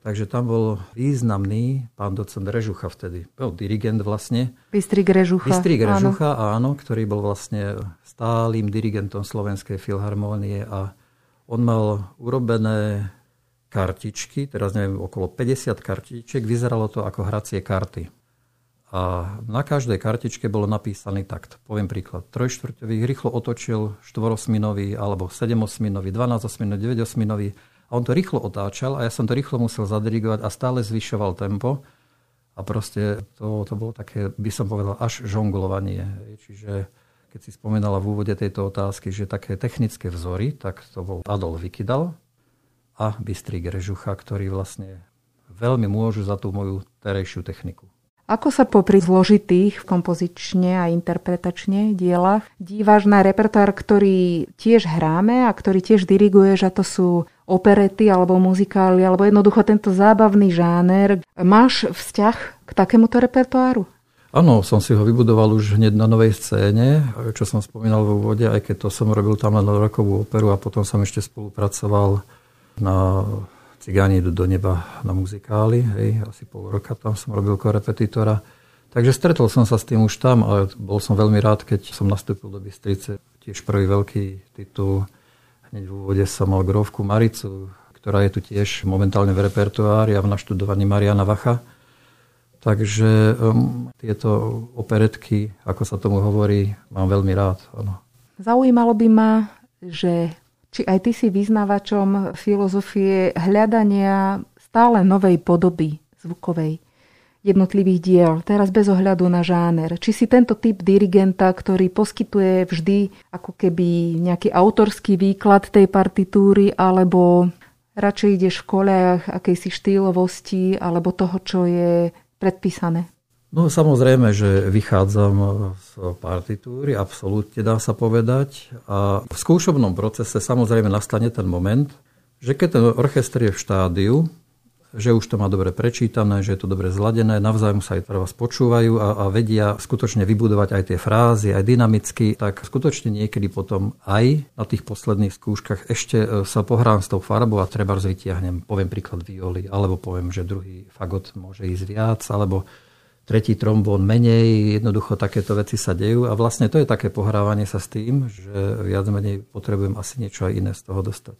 Takže 0.00 0.24
tam 0.24 0.48
bol 0.48 0.64
významný 0.96 1.92
pán 1.92 2.16
docent 2.16 2.48
Režucha 2.48 2.88
vtedy. 2.88 3.28
Bol 3.36 3.52
dirigent 3.52 4.00
vlastne. 4.00 4.56
Bystrik 4.72 5.12
Režucha. 5.12 5.52
Bystrik 5.52 5.84
Režucha, 5.84 6.36
áno. 6.36 6.56
áno, 6.56 6.70
ktorý 6.72 7.04
bol 7.04 7.20
vlastne 7.20 7.76
stálym 8.00 8.72
dirigentom 8.72 9.28
Slovenskej 9.28 9.76
filharmónie 9.76 10.64
a 10.64 10.96
on 11.52 11.60
mal 11.60 12.16
urobené 12.16 13.12
kartičky, 13.68 14.48
teraz 14.48 14.72
neviem, 14.72 14.98
okolo 14.98 15.28
50 15.28 15.78
kartičiek, 15.78 16.42
vyzeralo 16.42 16.88
to 16.88 17.04
ako 17.04 17.28
hracie 17.28 17.60
karty. 17.60 18.08
A 18.90 19.38
na 19.46 19.62
každej 19.62 20.02
kartičke 20.02 20.50
bolo 20.50 20.66
napísaný 20.66 21.22
takt. 21.22 21.62
Poviem 21.62 21.86
príklad. 21.86 22.26
Trojštvrťový 22.34 23.06
rýchlo 23.06 23.30
otočil 23.30 23.94
štvorosminový 24.02 24.98
alebo 24.98 25.30
sedemosminový, 25.30 26.10
12 26.10 26.42
osminový, 26.42 26.98
9 26.98 27.06
osminový 27.06 27.48
a 27.86 27.90
on 27.94 28.02
to 28.02 28.14
rýchlo 28.14 28.42
otáčal 28.42 28.98
a 28.98 29.06
ja 29.06 29.10
som 29.10 29.30
to 29.30 29.34
rýchlo 29.34 29.62
musel 29.62 29.86
zadirigovať 29.86 30.42
a 30.42 30.48
stále 30.50 30.82
zvyšoval 30.82 31.38
tempo. 31.38 31.86
A 32.58 32.66
proste 32.66 33.22
to, 33.38 33.62
to 33.62 33.74
bolo 33.78 33.94
také, 33.94 34.34
by 34.34 34.50
som 34.50 34.66
povedal, 34.66 34.98
až 34.98 35.22
žonglovanie. 35.22 36.06
Čiže 36.46 36.90
keď 37.30 37.40
si 37.46 37.50
spomenala 37.54 38.02
v 38.02 38.10
úvode 38.10 38.34
tejto 38.34 38.70
otázky, 38.70 39.14
že 39.14 39.30
také 39.30 39.54
technické 39.54 40.10
vzory, 40.10 40.54
tak 40.54 40.82
to 40.94 41.02
bol 41.02 41.18
Adolf 41.30 41.62
Vikidal 41.62 42.14
a 42.98 43.14
Bystrik 43.22 43.70
Režucha, 43.70 44.14
ktorí 44.14 44.50
vlastne 44.50 45.02
veľmi 45.50 45.90
môžu 45.90 46.22
za 46.22 46.38
tú 46.38 46.54
moju 46.54 46.86
terejšiu 47.02 47.42
techniku. 47.42 47.89
Ako 48.30 48.54
sa 48.54 48.62
popri 48.62 49.02
zložitých 49.02 49.82
kompozične 49.82 50.78
a 50.78 50.86
interpretačne 50.86 51.98
dielach 51.98 52.46
díváš 52.62 53.10
na 53.10 53.26
repertoár, 53.26 53.74
ktorý 53.74 54.46
tiež 54.54 54.86
hráme 54.86 55.50
a 55.50 55.50
ktorý 55.50 55.82
tiež 55.82 56.06
diriguješ 56.06 56.62
a 56.62 56.70
to 56.70 56.86
sú 56.86 57.08
operety 57.50 58.06
alebo 58.06 58.38
muzikály 58.38 59.02
alebo 59.02 59.26
jednoducho 59.26 59.66
tento 59.66 59.90
zábavný 59.90 60.54
žáner. 60.54 61.26
Máš 61.34 61.90
vzťah 61.90 62.36
k 62.62 62.70
takémuto 62.70 63.18
repertoáru? 63.18 63.90
Áno, 64.30 64.62
som 64.62 64.78
si 64.78 64.94
ho 64.94 65.02
vybudoval 65.02 65.50
už 65.50 65.74
hneď 65.74 65.98
na 65.98 66.06
novej 66.06 66.38
scéne, 66.38 67.10
čo 67.34 67.42
som 67.42 67.58
spomínal 67.58 68.06
v 68.06 68.14
úvode, 68.14 68.46
aj 68.46 68.62
keď 68.62 68.86
to 68.86 68.88
som 68.94 69.10
robil 69.10 69.34
tam 69.34 69.58
na 69.58 69.66
rokovú 69.66 70.22
operu 70.22 70.54
a 70.54 70.62
potom 70.62 70.86
som 70.86 71.02
ešte 71.02 71.18
spolupracoval 71.18 72.22
na 72.78 73.26
Cigáni 73.80 74.20
idú 74.20 74.28
do 74.28 74.44
neba 74.44 74.84
na 75.00 75.16
muzikáli, 75.16 75.80
hej, 75.80 76.20
asi 76.28 76.44
pol 76.44 76.68
roka 76.68 76.92
tam 76.92 77.16
som 77.16 77.32
robil 77.32 77.56
korepetitora. 77.56 78.44
Takže 78.92 79.16
stretol 79.16 79.48
som 79.48 79.64
sa 79.64 79.80
s 79.80 79.88
tým 79.88 80.04
už 80.04 80.20
tam 80.20 80.44
a 80.44 80.68
bol 80.76 81.00
som 81.00 81.16
veľmi 81.16 81.40
rád, 81.40 81.64
keď 81.64 81.88
som 81.88 82.04
nastúpil 82.04 82.52
do 82.52 82.60
Bystrice. 82.60 83.16
Tiež 83.40 83.64
prvý 83.64 83.88
veľký 83.88 84.52
titul. 84.52 85.08
Hneď 85.72 85.88
v 85.88 85.92
úvode 85.96 86.24
som 86.28 86.52
mal 86.52 86.60
grovku 86.60 87.00
Maricu, 87.00 87.72
ktorá 87.96 88.20
je 88.28 88.36
tu 88.36 88.40
tiež 88.52 88.84
momentálne 88.84 89.32
v 89.32 89.48
repertoári 89.48 90.12
a 90.12 90.20
v 90.20 90.28
naštudovaní 90.28 90.84
Mariana 90.84 91.24
Vacha. 91.24 91.64
Takže 92.60 93.40
um, 93.40 93.88
tieto 93.96 94.28
operetky, 94.76 95.56
ako 95.64 95.82
sa 95.88 95.96
tomu 95.96 96.20
hovorí, 96.20 96.76
mám 96.92 97.08
veľmi 97.08 97.32
rád. 97.32 97.64
Ano. 97.72 98.04
Zaujímalo 98.36 98.92
by 98.92 99.08
ma, 99.08 99.32
že 99.80 100.36
či 100.70 100.86
aj 100.86 100.98
ty 101.02 101.10
si 101.10 101.26
vyznávačom 101.28 102.38
filozofie 102.38 103.34
hľadania 103.34 104.42
stále 104.58 105.02
novej 105.02 105.42
podoby 105.42 105.98
zvukovej 106.22 106.78
jednotlivých 107.40 108.00
diel, 108.04 108.34
teraz 108.44 108.68
bez 108.68 108.86
ohľadu 108.92 109.24
na 109.32 109.40
žáner. 109.40 109.96
Či 109.96 110.10
si 110.12 110.24
tento 110.28 110.52
typ 110.60 110.84
dirigenta, 110.84 111.48
ktorý 111.48 111.88
poskytuje 111.88 112.68
vždy 112.68 112.98
ako 113.32 113.56
keby 113.56 114.20
nejaký 114.20 114.52
autorský 114.52 115.16
výklad 115.16 115.72
tej 115.72 115.88
partitúry, 115.88 116.68
alebo 116.76 117.48
radšej 117.96 118.30
ideš 118.36 118.60
v 118.62 118.68
kolejach 118.68 119.22
akejsi 119.26 119.72
štýlovosti 119.72 120.76
alebo 120.76 121.16
toho, 121.16 121.36
čo 121.40 121.64
je 121.64 122.12
predpísané? 122.36 123.08
No 123.50 123.66
samozrejme, 123.66 124.30
že 124.30 124.70
vychádzam 124.70 125.34
z 125.74 125.90
partitúry, 126.22 126.94
absolútne 126.94 127.66
dá 127.66 127.82
sa 127.82 127.98
povedať. 127.98 128.70
A 128.86 129.26
v 129.26 129.36
skúšobnom 129.36 129.98
procese 129.98 130.38
samozrejme 130.38 130.86
nastane 130.86 131.34
ten 131.34 131.50
moment, 131.50 131.90
že 132.38 132.54
keď 132.54 132.68
ten 132.78 132.84
orchester 132.94 133.50
je 133.50 133.52
v 133.52 133.58
štádiu, 133.58 134.14
že 134.94 135.14
už 135.14 135.22
to 135.26 135.38
má 135.38 135.46
dobre 135.46 135.70
prečítané, 135.70 136.42
že 136.42 136.54
je 136.54 136.66
to 136.66 136.70
dobre 136.70 136.90
zladené, 136.90 137.38
navzájom 137.38 137.78
sa 137.78 137.98
aj 137.98 138.10
teraz 138.10 138.34
počúvajú 138.34 138.98
a, 138.98 139.08
a 139.22 139.24
vedia 139.30 139.78
skutočne 139.78 140.26
vybudovať 140.26 140.68
aj 140.74 140.82
tie 140.90 140.98
frázy, 140.98 141.48
aj 141.54 141.62
dynamicky, 141.62 142.34
tak 142.34 142.62
skutočne 142.66 143.14
niekedy 143.14 143.46
potom 143.46 143.94
aj 144.02 144.46
na 144.58 144.64
tých 144.66 144.82
posledných 144.82 145.30
skúškach 145.30 145.86
ešte 145.86 146.18
e, 146.18 146.26
sa 146.42 146.66
pohrám 146.66 147.06
s 147.06 147.10
tou 147.10 147.22
farbou 147.22 147.62
a 147.62 147.70
treba 147.70 147.94
vytiahnem, 147.94 148.66
poviem 148.66 148.90
príklad 148.90 149.22
violy, 149.22 149.70
alebo 149.70 149.94
poviem, 149.94 150.34
že 150.34 150.42
druhý 150.42 150.90
fagot 150.90 151.38
môže 151.38 151.70
ísť 151.70 151.86
viac, 151.86 152.22
alebo 152.26 152.66
tretí 153.30 153.54
trombón 153.54 154.02
menej, 154.02 154.82
jednoducho 154.82 155.14
takéto 155.14 155.54
veci 155.54 155.78
sa 155.78 155.94
dejú 155.94 156.26
a 156.26 156.34
vlastne 156.34 156.66
to 156.66 156.82
je 156.82 156.86
také 156.90 157.14
pohrávanie 157.14 157.62
sa 157.62 157.78
s 157.78 157.86
tým, 157.86 158.26
že 158.26 158.50
viac 158.82 159.06
menej 159.06 159.46
potrebujem 159.46 159.94
asi 159.94 160.18
niečo 160.18 160.50
aj 160.50 160.52
iné 160.58 160.74
z 160.74 160.82
toho 160.90 160.98
dostať. 160.98 161.38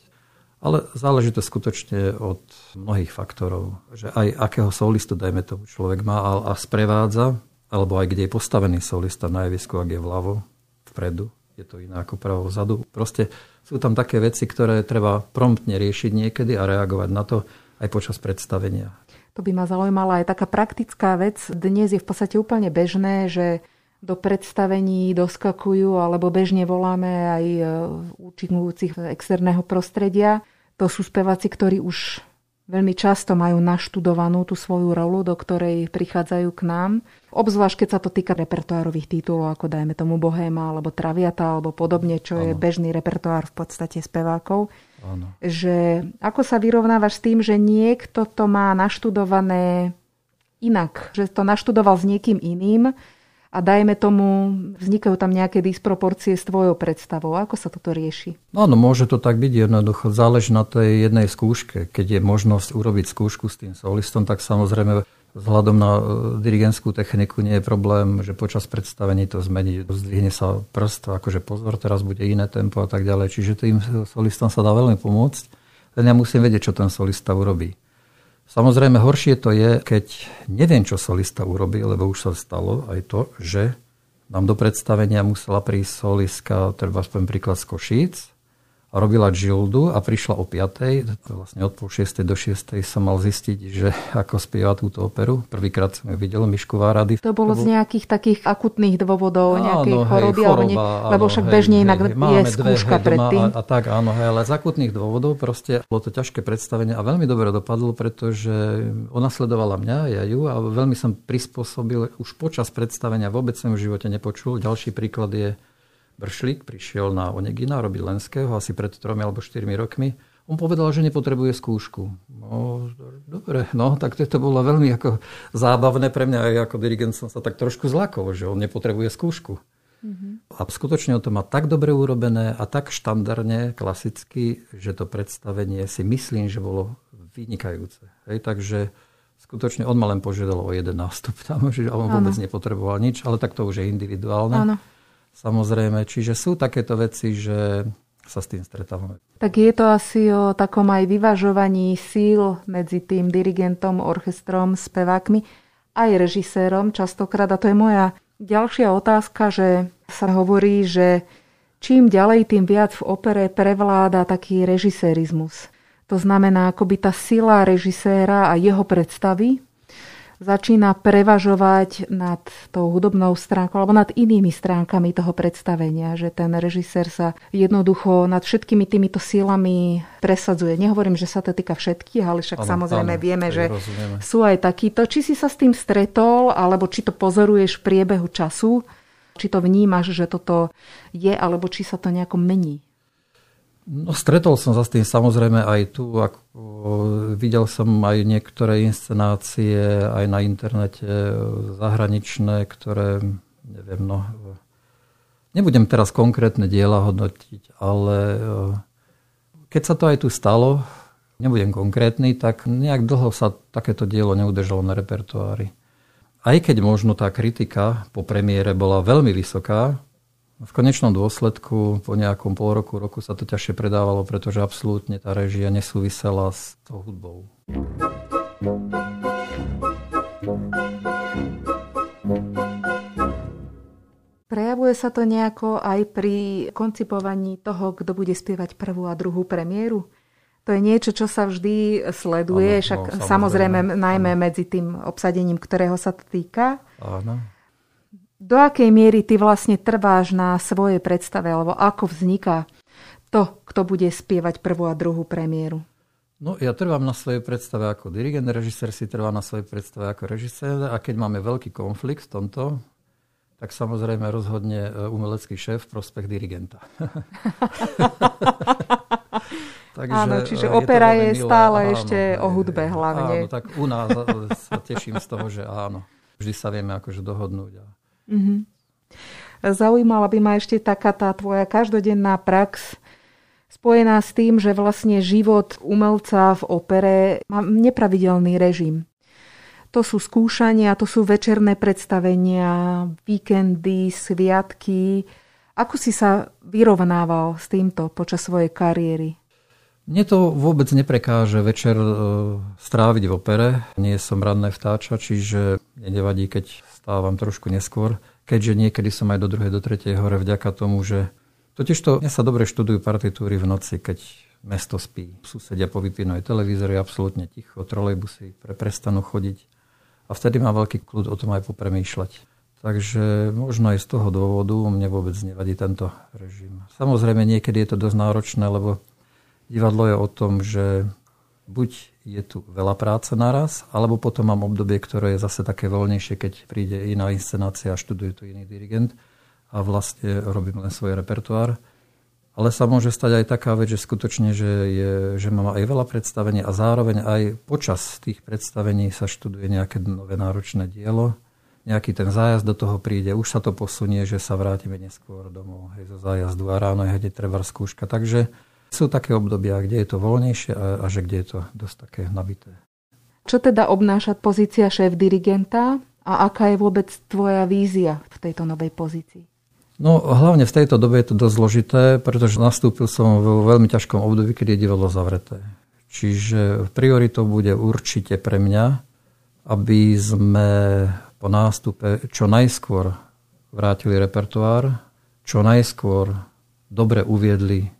Ale 0.63 0.87
záleží 0.95 1.35
to 1.35 1.43
skutočne 1.43 2.15
od 2.15 2.47
mnohých 2.79 3.11
faktorov, 3.11 3.83
že 3.91 4.07
aj 4.15 4.39
akého 4.39 4.71
solistu, 4.71 5.19
dajme 5.19 5.43
tomu, 5.43 5.67
človek 5.67 6.07
má 6.07 6.23
a, 6.23 6.33
a 6.47 6.55
sprevádza, 6.55 7.43
alebo 7.75 7.99
aj 7.99 8.07
kde 8.07 8.31
je 8.31 8.35
postavený 8.39 8.79
solista 8.79 9.27
na 9.27 9.51
javisku, 9.51 9.83
ak 9.83 9.91
je 9.91 9.99
vľavo, 9.99 10.47
vpredu, 10.95 11.27
je 11.59 11.67
to 11.67 11.83
iné 11.83 11.99
ako 11.99 12.15
pravo 12.23 12.47
vzadu. 12.47 12.87
Proste 12.87 13.35
sú 13.67 13.83
tam 13.83 13.99
také 13.99 14.23
veci, 14.23 14.47
ktoré 14.47 14.87
treba 14.87 15.19
promptne 15.19 15.75
riešiť 15.75 16.13
niekedy 16.15 16.55
a 16.55 16.71
reagovať 16.71 17.09
na 17.11 17.25
to 17.27 17.43
aj 17.83 17.89
počas 17.91 18.23
predstavenia. 18.23 18.95
To 19.35 19.41
by 19.47 19.51
ma 19.55 19.65
zaujímala 19.65 20.23
aj 20.23 20.35
taká 20.35 20.47
praktická 20.51 21.15
vec. 21.15 21.39
Dnes 21.51 21.95
je 21.95 22.03
v 22.03 22.07
podstate 22.07 22.37
úplne 22.37 22.69
bežné, 22.69 23.31
že 23.31 23.63
do 24.01 24.17
predstavení 24.17 25.13
doskakujú 25.13 26.01
alebo 26.01 26.33
bežne 26.33 26.65
voláme 26.65 27.13
aj 27.29 27.45
e, 27.45 27.63
účinkujúcich 28.17 28.97
externého 29.13 29.61
prostredia. 29.61 30.41
To 30.81 30.89
sú 30.89 31.05
speváci, 31.05 31.53
ktorí 31.53 31.85
už 31.85 32.25
veľmi 32.71 32.95
často 32.95 33.35
majú 33.35 33.59
naštudovanú 33.59 34.47
tú 34.47 34.55
svoju 34.55 34.95
rolu, 34.95 35.27
do 35.27 35.35
ktorej 35.35 35.91
prichádzajú 35.91 36.49
k 36.55 36.63
nám. 36.65 36.91
Obzvlášť, 37.35 37.85
keď 37.85 37.89
sa 37.91 38.01
to 38.01 38.09
týka 38.15 38.33
repertoárových 38.33 39.11
titulov, 39.11 39.53
ako 39.53 39.67
dajme 39.67 39.93
tomu 39.99 40.17
Bohéma, 40.17 40.71
alebo 40.71 40.95
Traviata, 40.95 41.59
alebo 41.59 41.75
podobne, 41.75 42.23
čo 42.23 42.39
ano. 42.39 42.45
je 42.47 42.53
bežný 42.55 42.95
repertoár 42.95 43.51
v 43.51 43.55
podstate 43.59 43.99
spevákov. 43.99 44.71
Ano. 45.05 45.33
Že 45.41 46.07
ako 46.21 46.41
sa 46.45 46.61
vyrovnávaš 46.61 47.19
s 47.19 47.25
tým, 47.25 47.39
že 47.41 47.57
niekto 47.57 48.29
to 48.29 48.45
má 48.45 48.77
naštudované 48.77 49.97
inak, 50.61 51.13
že 51.17 51.29
to 51.29 51.41
naštudoval 51.43 51.97
s 51.97 52.05
niekým 52.05 52.37
iným 52.37 52.93
a 53.51 53.59
dajme 53.59 53.99
tomu, 53.99 54.55
vznikajú 54.79 55.19
tam 55.19 55.35
nejaké 55.35 55.59
disproporcie 55.59 56.39
s 56.39 56.47
tvojou 56.47 56.79
predstavou. 56.79 57.35
Ako 57.35 57.59
sa 57.59 57.67
toto 57.67 57.91
rieši? 57.91 58.39
Áno, 58.55 58.79
môže 58.79 59.11
to 59.11 59.19
tak 59.19 59.43
byť 59.43 59.67
jednoducho. 59.67 60.15
Záleží 60.15 60.55
na 60.55 60.63
tej 60.63 61.11
jednej 61.11 61.27
skúške. 61.27 61.91
Keď 61.91 62.07
je 62.07 62.21
možnosť 62.23 62.79
urobiť 62.79 63.11
skúšku 63.11 63.51
s 63.51 63.59
tým 63.59 63.75
solistom, 63.75 64.23
tak 64.23 64.39
samozrejme 64.39 65.03
vzhľadom 65.35 65.77
na 65.79 65.91
e, 65.97 66.03
dirigentskú 66.43 66.91
techniku 66.91 67.43
nie 67.43 67.59
je 67.59 67.65
problém, 67.65 68.23
že 68.27 68.35
počas 68.35 68.67
predstavení 68.67 69.31
to 69.31 69.39
zmení. 69.39 69.87
Zdvihne 69.87 70.35
sa 70.35 70.63
prst, 70.75 71.11
akože 71.11 71.41
pozor, 71.43 71.79
teraz 71.79 72.03
bude 72.03 72.23
iné 72.27 72.51
tempo 72.51 72.83
a 72.83 72.89
tak 72.91 73.07
ďalej. 73.07 73.31
Čiže 73.31 73.53
tým 73.55 73.77
solistom 74.07 74.51
sa 74.51 74.67
dá 74.67 74.75
veľmi 74.75 74.99
pomôcť. 74.99 75.43
Len 75.99 76.05
ja 76.07 76.15
musím 76.15 76.43
vedieť, 76.47 76.71
čo 76.71 76.73
ten 76.75 76.91
solista 76.91 77.35
urobí. 77.35 77.75
Samozrejme, 78.51 78.99
horšie 78.99 79.39
to 79.39 79.55
je, 79.55 79.79
keď 79.79 80.11
neviem, 80.51 80.83
čo 80.83 80.99
solista 80.99 81.47
urobí, 81.47 81.79
lebo 81.87 82.11
už 82.11 82.19
sa 82.19 82.31
stalo 82.35 82.83
aj 82.91 83.01
to, 83.07 83.21
že 83.39 83.79
nám 84.31 84.47
do 84.47 84.59
predstavenia 84.59 85.23
musela 85.23 85.63
prísť 85.63 85.93
solistka, 86.07 86.75
treba 86.75 87.03
aspoň 87.03 87.31
príklad 87.31 87.59
z 87.59 87.67
Košíc, 87.67 88.15
robila 88.91 89.31
Gildu 89.31 89.95
a 89.95 90.03
prišla 90.03 90.35
o 90.35 90.43
5. 90.43 91.31
Vlastne 91.31 91.63
od 91.63 91.73
pol 91.79 91.87
6. 91.87 92.27
do 92.27 92.35
6. 92.35 92.75
som 92.83 93.07
mal 93.07 93.23
zistiť, 93.23 93.59
že 93.71 93.89
ako 94.19 94.43
spieva 94.43 94.75
túto 94.75 95.07
operu. 95.07 95.47
Prvýkrát 95.47 95.95
som 95.95 96.11
ju 96.11 96.19
videl, 96.19 96.43
Mišku 96.51 96.75
Várady. 96.75 97.23
To 97.23 97.31
bolo 97.31 97.55
to 97.55 97.63
bol... 97.63 97.65
z 97.65 97.79
nejakých 97.79 98.05
takých 98.11 98.41
akutných 98.43 98.99
dôvodov, 98.99 99.63
nejakej 99.63 99.95
áno, 99.95 100.07
choroby, 100.11 100.43
hej, 100.43 100.51
choroba, 100.51 100.83
alebo 100.83 101.07
ne... 101.07 101.11
lebo 101.15 101.25
však 101.31 101.45
hej, 101.47 101.53
bežne 101.55 101.77
hej, 101.79 101.85
inak 101.87 101.99
hej, 102.03 102.13
je 102.19 102.43
skúška 102.51 102.97
dve, 102.99 103.07
predtým. 103.15 103.47
A, 103.55 103.55
a, 103.55 103.63
tak, 103.63 103.83
áno, 103.87 104.11
hej, 104.11 104.27
ale 104.35 104.41
z 104.43 104.51
akutných 104.59 104.93
dôvodov 104.93 105.39
proste 105.39 105.87
bolo 105.87 106.01
to 106.03 106.11
ťažké 106.11 106.43
predstavenie 106.43 106.99
a 106.99 107.03
veľmi 107.07 107.31
dobre 107.31 107.55
dopadlo, 107.55 107.95
pretože 107.95 108.91
ona 109.15 109.31
sledovala 109.31 109.79
mňa, 109.79 109.99
ja 110.11 110.23
ju 110.27 110.51
a 110.51 110.59
veľmi 110.59 110.99
som 110.99 111.15
prispôsobil 111.15 112.11
už 112.19 112.35
počas 112.35 112.67
predstavenia, 112.75 113.31
vôbec 113.31 113.55
som 113.55 113.71
v 113.71 113.87
živote 113.87 114.11
nepočul. 114.11 114.59
Ďalší 114.59 114.91
príklad 114.91 115.31
je 115.31 115.55
Bršlík 116.21 116.69
prišiel 116.69 117.17
na 117.17 117.33
Onegina 117.33 117.81
robiť 117.81 118.03
Lenského 118.05 118.53
asi 118.53 118.77
pred 118.77 118.93
tromi 118.93 119.25
alebo 119.25 119.41
štyrmi 119.41 119.73
rokmi. 119.73 120.21
On 120.45 120.61
povedal, 120.61 120.93
že 120.93 121.01
nepotrebuje 121.07 121.57
skúšku. 121.57 122.13
No, 122.29 122.91
dobre, 123.25 123.71
no, 123.73 123.97
tak 123.97 124.19
to 124.21 124.37
bolo 124.37 124.61
veľmi 124.61 124.93
ako 125.01 125.23
zábavné 125.57 126.13
pre 126.13 126.29
mňa. 126.29 126.39
Aj 126.43 126.55
ako 126.69 126.77
dirigent 126.77 127.17
som 127.17 127.33
sa 127.33 127.41
tak 127.41 127.57
trošku 127.57 127.89
zlakol, 127.89 128.37
že 128.37 128.51
on 128.51 128.61
nepotrebuje 128.61 129.09
skúšku. 129.15 129.63
Mm-hmm. 130.01 130.33
A 130.57 130.61
skutočne 130.65 131.17
on 131.17 131.23
to 131.23 131.31
má 131.33 131.45
tak 131.45 131.69
dobre 131.69 131.93
urobené 131.93 132.57
a 132.57 132.65
tak 132.65 132.89
štandardne, 132.91 133.77
klasicky, 133.77 134.65
že 134.73 134.97
to 134.97 135.05
predstavenie 135.05 135.85
si 135.87 136.03
myslím, 136.03 136.49
že 136.49 136.59
bolo 136.59 136.97
vynikajúce. 137.37 138.09
Hej, 138.27 138.43
takže 138.43 138.79
skutočne 139.41 139.85
on 139.85 139.97
ma 139.97 140.11
len 140.11 140.25
požiadal 140.25 140.61
o 140.61 140.73
jeden 140.73 140.97
nástup 140.99 141.37
tam, 141.45 141.69
že 141.75 141.93
on 141.93 142.11
vôbec 142.11 142.35
nepotreboval 142.37 142.99
nič, 142.99 143.23
ale 143.23 143.37
tak 143.37 143.55
to 143.55 143.65
už 143.69 143.85
je 143.85 143.93
individuálne. 143.93 144.57
Ano. 144.57 144.77
Samozrejme, 145.35 146.05
čiže 146.05 146.37
sú 146.37 146.59
takéto 146.59 146.99
veci, 146.99 147.33
že 147.33 147.87
sa 148.31 148.39
s 148.39 148.51
tým 148.51 148.63
stretávame. 148.63 149.19
Tak 149.43 149.53
je 149.57 149.73
to 149.75 149.85
asi 149.91 150.31
o 150.31 150.55
takom 150.55 150.87
aj 150.93 151.09
vyvažovaní 151.11 151.99
síl 151.99 152.63
medzi 152.71 153.03
tým 153.03 153.27
dirigentom, 153.33 153.99
orchestrom, 153.99 154.79
spevákmi 154.79 155.43
aj 155.99 156.11
režisérom 156.15 156.95
častokrát. 156.95 157.51
A 157.51 157.59
to 157.59 157.73
je 157.73 157.77
moja 157.77 158.15
ďalšia 158.39 158.95
otázka, 158.95 159.51
že 159.51 159.69
sa 160.07 160.31
hovorí, 160.31 160.87
že 160.87 161.27
čím 161.83 162.07
ďalej, 162.07 162.55
tým 162.55 162.65
viac 162.69 162.95
v 162.95 163.07
opere 163.11 163.45
prevláda 163.51 164.23
taký 164.23 164.63
režisérizmus. 164.63 165.73
To 166.07 166.19
znamená, 166.19 166.71
akoby 166.75 167.07
tá 167.07 167.15
sila 167.15 167.63
režiséra 167.63 168.51
a 168.51 168.59
jeho 168.59 168.83
predstavy 168.83 169.63
začína 170.41 170.97
prevažovať 170.97 172.09
nad 172.09 172.41
tou 172.73 172.89
hudobnou 172.89 173.37
stránkou 173.37 173.77
alebo 173.77 173.93
nad 173.93 174.09
inými 174.17 174.49
stránkami 174.49 175.13
toho 175.13 175.37
predstavenia, 175.37 176.17
že 176.17 176.33
ten 176.33 176.49
režisér 176.57 177.13
sa 177.13 177.29
jednoducho 177.53 178.25
nad 178.25 178.41
všetkými 178.41 178.89
týmito 178.89 179.21
sílami 179.21 180.01
presadzuje. 180.25 180.81
Nehovorím, 180.81 181.15
že 181.15 181.29
sa 181.29 181.45
to 181.45 181.53
týka 181.53 181.77
všetkých, 181.77 182.25
ale 182.25 182.41
však 182.41 182.65
ano, 182.65 182.71
samozrejme 182.73 183.15
ano, 183.15 183.23
vieme, 183.23 183.49
že 183.53 183.69
rozumieme. 183.69 184.17
sú 184.25 184.41
aj 184.41 184.65
takíto. 184.65 185.05
Či 185.05 185.21
si 185.31 185.35
sa 185.37 185.53
s 185.53 185.61
tým 185.61 185.77
stretol, 185.77 186.57
alebo 186.57 186.89
či 186.89 187.05
to 187.05 187.13
pozoruješ 187.13 187.79
v 187.79 187.85
priebehu 187.85 188.27
času, 188.33 188.81
či 189.37 189.53
to 189.53 189.61
vnímaš, 189.61 190.17
že 190.17 190.25
toto 190.25 190.73
je, 191.13 191.37
alebo 191.37 191.69
či 191.69 191.85
sa 191.85 192.01
to 192.01 192.09
nejako 192.09 192.41
mení. 192.41 192.81
No, 193.91 194.15
stretol 194.15 194.55
som 194.55 194.71
sa 194.71 194.87
s 194.87 194.95
tým 194.95 195.03
samozrejme 195.03 195.67
aj 195.67 195.99
tu. 195.99 196.15
Ako, 196.15 196.47
videl 197.35 197.67
som 197.67 197.91
aj 198.07 198.23
niektoré 198.23 198.87
inscenácie 198.87 200.07
aj 200.07 200.25
na 200.31 200.47
internete 200.47 201.11
zahraničné, 201.75 202.71
ktoré, 202.71 203.19
neviem, 203.67 204.03
no, 204.07 204.31
nebudem 205.59 205.91
teraz 205.91 206.15
konkrétne 206.15 206.71
diela 206.71 207.03
hodnotiť, 207.03 207.83
ale 207.83 208.19
keď 209.75 209.83
sa 209.83 209.95
to 209.99 210.07
aj 210.07 210.17
tu 210.23 210.29
stalo, 210.31 210.87
nebudem 211.43 211.75
konkrétny, 211.75 212.39
tak 212.39 212.71
nejak 212.71 213.11
dlho 213.11 213.35
sa 213.35 213.51
takéto 213.75 214.07
dielo 214.07 214.39
neudržalo 214.39 214.87
na 214.87 214.95
repertoári. 214.95 215.75
Aj 216.41 216.57
keď 216.57 216.81
možno 216.81 217.13
tá 217.13 217.29
kritika 217.29 218.07
po 218.15 218.25
premiére 218.25 218.73
bola 218.73 219.05
veľmi 219.05 219.35
vysoká, 219.35 220.01
v 220.61 220.73
konečnom 220.77 221.17
dôsledku 221.17 222.05
po 222.05 222.13
nejakom 222.13 222.53
pol 222.53 222.77
roku, 222.77 223.01
roku 223.01 223.25
sa 223.25 223.33
to 223.33 223.49
ťažšie 223.49 223.73
predávalo, 223.73 224.29
pretože 224.29 224.61
absolútne 224.61 225.17
tá 225.17 225.33
režia 225.33 225.73
nesúvisela 225.73 226.53
s 226.53 226.77
tou 226.85 227.01
hudbou. 227.01 227.49
Prejavuje 234.53 234.95
sa 234.99 235.09
to 235.09 235.25
nejako 235.25 235.81
aj 235.81 236.01
pri 236.13 236.69
koncipovaní 236.77 237.57
toho, 237.57 237.97
kto 237.97 238.13
bude 238.13 238.37
spievať 238.37 238.77
prvú 238.77 239.09
a 239.09 239.17
druhú 239.17 239.49
premiéru? 239.49 240.13
To 240.69 240.77
je 240.77 240.81
niečo, 240.85 241.17
čo 241.17 241.25
sa 241.25 241.49
vždy 241.49 242.05
sleduje, 242.13 242.69
ano, 242.79 242.85
však 242.85 243.01
no, 243.01 243.25
samozrejme, 243.25 243.79
samozrejme 243.81 243.97
najmä 243.97 244.33
ano. 244.37 244.43
medzi 244.45 244.69
tým 244.69 244.93
obsadením, 245.09 245.57
ktorého 245.57 245.97
sa 245.97 246.13
to 246.13 246.21
týka. 246.29 246.85
Áno 247.01 247.60
do 248.41 248.57
akej 248.57 248.89
miery 248.89 249.21
ty 249.21 249.37
vlastne 249.37 249.77
trváš 249.77 250.33
na 250.33 250.57
svojej 250.57 250.99
predstave, 250.99 251.53
alebo 251.53 251.77
ako 251.77 252.09
vzniká 252.09 252.65
to, 253.29 253.61
kto 253.69 253.87
bude 253.87 254.09
spievať 254.11 254.65
prvú 254.65 254.89
a 254.91 254.97
druhú 254.97 255.23
premiéru? 255.23 255.85
No, 256.41 256.57
ja 256.57 256.73
trvám 256.73 257.05
na 257.05 257.13
svojej 257.13 257.45
predstave 257.45 257.93
ako 257.93 258.09
dirigent, 258.09 258.49
režisér 258.49 258.97
si 258.97 259.05
trvá 259.05 259.29
na 259.29 259.45
svojej 259.45 259.69
predstave 259.69 260.09
ako 260.09 260.25
režisér 260.25 260.89
a 260.89 260.97
keď 260.97 261.15
máme 261.21 261.39
veľký 261.45 261.69
konflikt 261.69 262.25
v 262.27 262.33
tomto, 262.33 262.81
tak 263.61 263.77
samozrejme 263.77 264.25
rozhodne 264.33 264.89
e, 264.89 264.93
umelecký 265.13 265.53
šéf 265.61 265.85
v 265.85 266.01
prospech 266.01 266.25
dirigenta. 266.25 266.81
Takže 270.01 270.17
áno, 270.17 270.41
čiže 270.49 270.65
je 270.65 270.73
opera 270.73 271.13
je 271.13 271.37
milé. 271.37 271.45
stále 271.45 271.79
áno, 271.85 271.93
ešte 271.93 272.19
o 272.41 272.49
hudbe 272.49 272.89
hlavne. 272.89 273.45
Áno, 273.45 273.53
tak 273.53 273.69
u 273.77 273.85
nás 273.85 274.09
sa 274.65 274.81
teším 274.81 275.21
z 275.21 275.27
toho, 275.29 275.53
že 275.53 275.61
áno, 275.69 276.09
vždy 276.41 276.53
sa 276.57 276.73
vieme 276.73 276.97
akože 276.97 277.21
dohodnúť. 277.21 277.85
A 277.85 278.00
Mm-hmm. 278.31 278.59
Zaujímala 279.61 280.31
by 280.31 280.39
ma 280.41 280.53
ešte 280.57 280.81
taká 280.81 281.13
tá 281.13 281.35
tvoja 281.37 281.69
každodenná 281.69 282.41
prax, 282.41 282.97
spojená 283.69 284.17
s 284.23 284.33
tým, 284.33 284.57
že 284.57 284.73
vlastne 284.73 285.21
život 285.21 285.77
umelca 285.85 286.57
v 286.57 286.63
opere 286.69 287.19
má 287.51 287.61
nepravidelný 287.61 288.57
režim. 288.57 289.05
To 289.91 290.07
sú 290.07 290.23
skúšania, 290.23 290.95
to 290.95 291.03
sú 291.03 291.27
večerné 291.27 291.75
predstavenia, 291.75 293.11
víkendy, 293.27 294.15
sviatky. 294.15 295.27
Ako 295.75 295.99
si 295.99 296.15
sa 296.15 296.47
vyrovnával 296.63 297.59
s 297.59 297.67
týmto 297.67 298.07
počas 298.07 298.47
svojej 298.47 298.71
kariéry? 298.71 299.40
Mne 300.11 300.27
to 300.27 300.51
vôbec 300.51 300.91
neprekáže 300.91 301.63
večer 301.63 301.95
e, 301.95 302.07
stráviť 302.83 303.25
v 303.31 303.33
opere. 303.39 303.69
Nie 303.95 304.19
som 304.19 304.43
ranné 304.43 304.75
vtáča, 304.75 305.23
čiže 305.23 305.79
nevadí, 305.95 306.51
keď 306.51 306.83
stávam 306.91 307.39
trošku 307.39 307.71
neskôr, 307.71 308.19
keďže 308.43 308.75
niekedy 308.75 309.07
som 309.15 309.31
aj 309.31 309.39
do 309.39 309.47
druhej, 309.47 309.71
do 309.71 309.79
tretej 309.79 310.19
hore 310.19 310.43
vďaka 310.43 310.67
tomu, 310.75 310.99
že 311.07 311.31
totiž 311.79 311.99
to 312.03 312.11
mne 312.19 312.27
sa 312.27 312.43
dobre 312.43 312.67
študujú 312.67 312.99
partitúry 312.99 313.55
v 313.55 313.71
noci, 313.71 314.03
keď 314.03 314.19
mesto 314.67 314.99
spí. 314.99 315.31
Susedia 315.47 315.87
povypínajú 315.87 316.43
aj 316.43 316.45
televízory, 316.45 316.99
absolútne 316.99 317.47
ticho, 317.47 317.79
trolejbusy 317.87 318.59
pre, 318.59 318.75
prestanú 318.75 319.23
chodiť. 319.23 319.63
A 320.27 320.35
vtedy 320.35 320.59
má 320.59 320.75
veľký 320.75 321.07
kľud 321.07 321.31
o 321.31 321.39
tom 321.39 321.55
aj 321.55 321.71
popremýšľať. 321.71 322.51
Takže 322.83 323.55
možno 323.55 323.95
aj 323.95 324.03
z 324.03 324.07
toho 324.11 324.35
dôvodu 324.35 324.75
mne 324.91 325.07
vôbec 325.07 325.39
nevadí 325.39 325.79
tento 325.79 326.11
režim. 326.35 326.83
Samozrejme 326.99 327.47
niekedy 327.47 327.87
je 327.87 327.95
to 327.95 327.97
dosť 328.09 328.17
náročné, 328.19 328.67
lebo 328.67 328.99
divadlo 329.71 330.11
je 330.11 330.17
o 330.19 330.27
tom, 330.27 330.61
že 330.61 331.07
buď 331.71 331.91
je 332.27 332.43
tu 332.43 332.67
veľa 332.67 332.99
práce 332.99 333.33
naraz, 333.39 333.87
alebo 333.95 334.19
potom 334.19 334.51
mám 334.51 334.67
obdobie, 334.67 334.99
ktoré 334.99 335.39
je 335.39 335.45
zase 335.47 335.63
také 335.63 335.87
voľnejšie, 335.87 336.35
keď 336.37 336.53
príde 336.67 336.99
iná 337.09 337.31
inscenácia 337.31 337.95
a 337.95 338.01
študuje 338.01 338.35
tu 338.35 338.43
iný 338.45 338.67
dirigent 338.67 339.15
a 339.71 339.81
vlastne 339.87 340.43
robím 340.43 340.83
len 340.83 340.91
svoj 340.91 341.15
repertoár. 341.15 341.79
Ale 342.59 342.75
sa 342.75 342.91
môže 342.91 343.15
stať 343.15 343.41
aj 343.41 343.45
taká 343.47 343.79
vec, 343.79 343.95
že 343.95 343.97
skutočne, 343.97 344.51
že, 344.51 344.73
je, 344.91 345.13
že 345.39 345.49
mám 345.55 345.71
aj 345.71 345.87
veľa 345.87 346.05
predstavení 346.05 346.61
a 346.61 346.75
zároveň 346.75 347.23
aj 347.23 347.43
počas 347.65 348.19
tých 348.19 348.43
predstavení 348.43 349.15
sa 349.15 349.31
študuje 349.31 349.71
nejaké 349.71 350.03
nové 350.03 350.35
náročné 350.35 350.91
dielo. 350.91 351.39
Nejaký 351.89 352.13
ten 352.13 352.29
zájazd 352.29 352.67
do 352.69 352.77
toho 352.77 353.01
príde, 353.01 353.33
už 353.33 353.49
sa 353.49 353.65
to 353.65 353.73
posunie, 353.73 354.29
že 354.29 354.37
sa 354.37 354.59
vrátime 354.61 355.01
neskôr 355.01 355.49
domov 355.49 355.97
hej, 355.97 356.13
zo 356.13 356.21
zájazdu 356.21 356.69
a 356.69 356.77
ráno 356.77 357.09
je 357.09 357.17
hneď 357.17 357.33
treba 357.33 357.65
skúška. 357.65 358.05
Takže 358.05 358.53
sú 358.91 359.07
také 359.07 359.33
obdobia, 359.33 359.81
kde 359.81 360.03
je 360.03 360.09
to 360.11 360.19
voľnejšie 360.19 360.73
a, 360.75 361.03
a 361.03 361.07
že 361.07 361.23
kde 361.23 361.37
je 361.41 361.47
to 361.47 361.59
dosť 361.73 361.97
také 362.07 362.23
nabité. 362.29 362.75
Čo 363.47 363.63
teda 363.63 363.89
obnáša 363.89 364.37
pozícia 364.37 364.91
šéf 364.91 365.17
dirigenta 365.17 366.03
a 366.27 366.33
aká 366.45 366.75
je 366.75 366.77
vôbec 366.77 367.09
tvoja 367.31 367.65
vízia 367.65 368.21
v 368.31 368.37
tejto 368.51 368.69
novej 368.69 368.93
pozícii? 368.93 369.47
No 370.01 370.17
hlavne 370.17 370.65
v 370.65 370.77
tejto 370.81 370.97
dobe 370.97 371.21
je 371.21 371.33
to 371.33 371.37
dosť 371.37 371.55
zložité, 371.55 372.03
pretože 372.21 372.57
nastúpil 372.57 373.05
som 373.05 373.45
vo 373.45 373.69
veľmi 373.69 373.85
ťažkom 373.85 374.21
období, 374.21 374.57
keď 374.57 374.77
je 374.77 374.83
divadlo 374.89 375.13
zavreté. 375.13 375.61
Čiže 376.11 376.91
prioritou 376.91 377.45
bude 377.45 377.77
určite 377.77 378.41
pre 378.41 378.57
mňa, 378.57 378.85
aby 379.69 380.17
sme 380.17 380.69
po 381.37 381.47
nástupe 381.53 382.27
čo 382.33 382.49
najskôr 382.49 383.13
vrátili 383.71 384.17
repertoár, 384.19 385.05
čo 385.45 385.63
najskôr 385.63 386.33
dobre 386.91 387.23
uviedli 387.23 388.00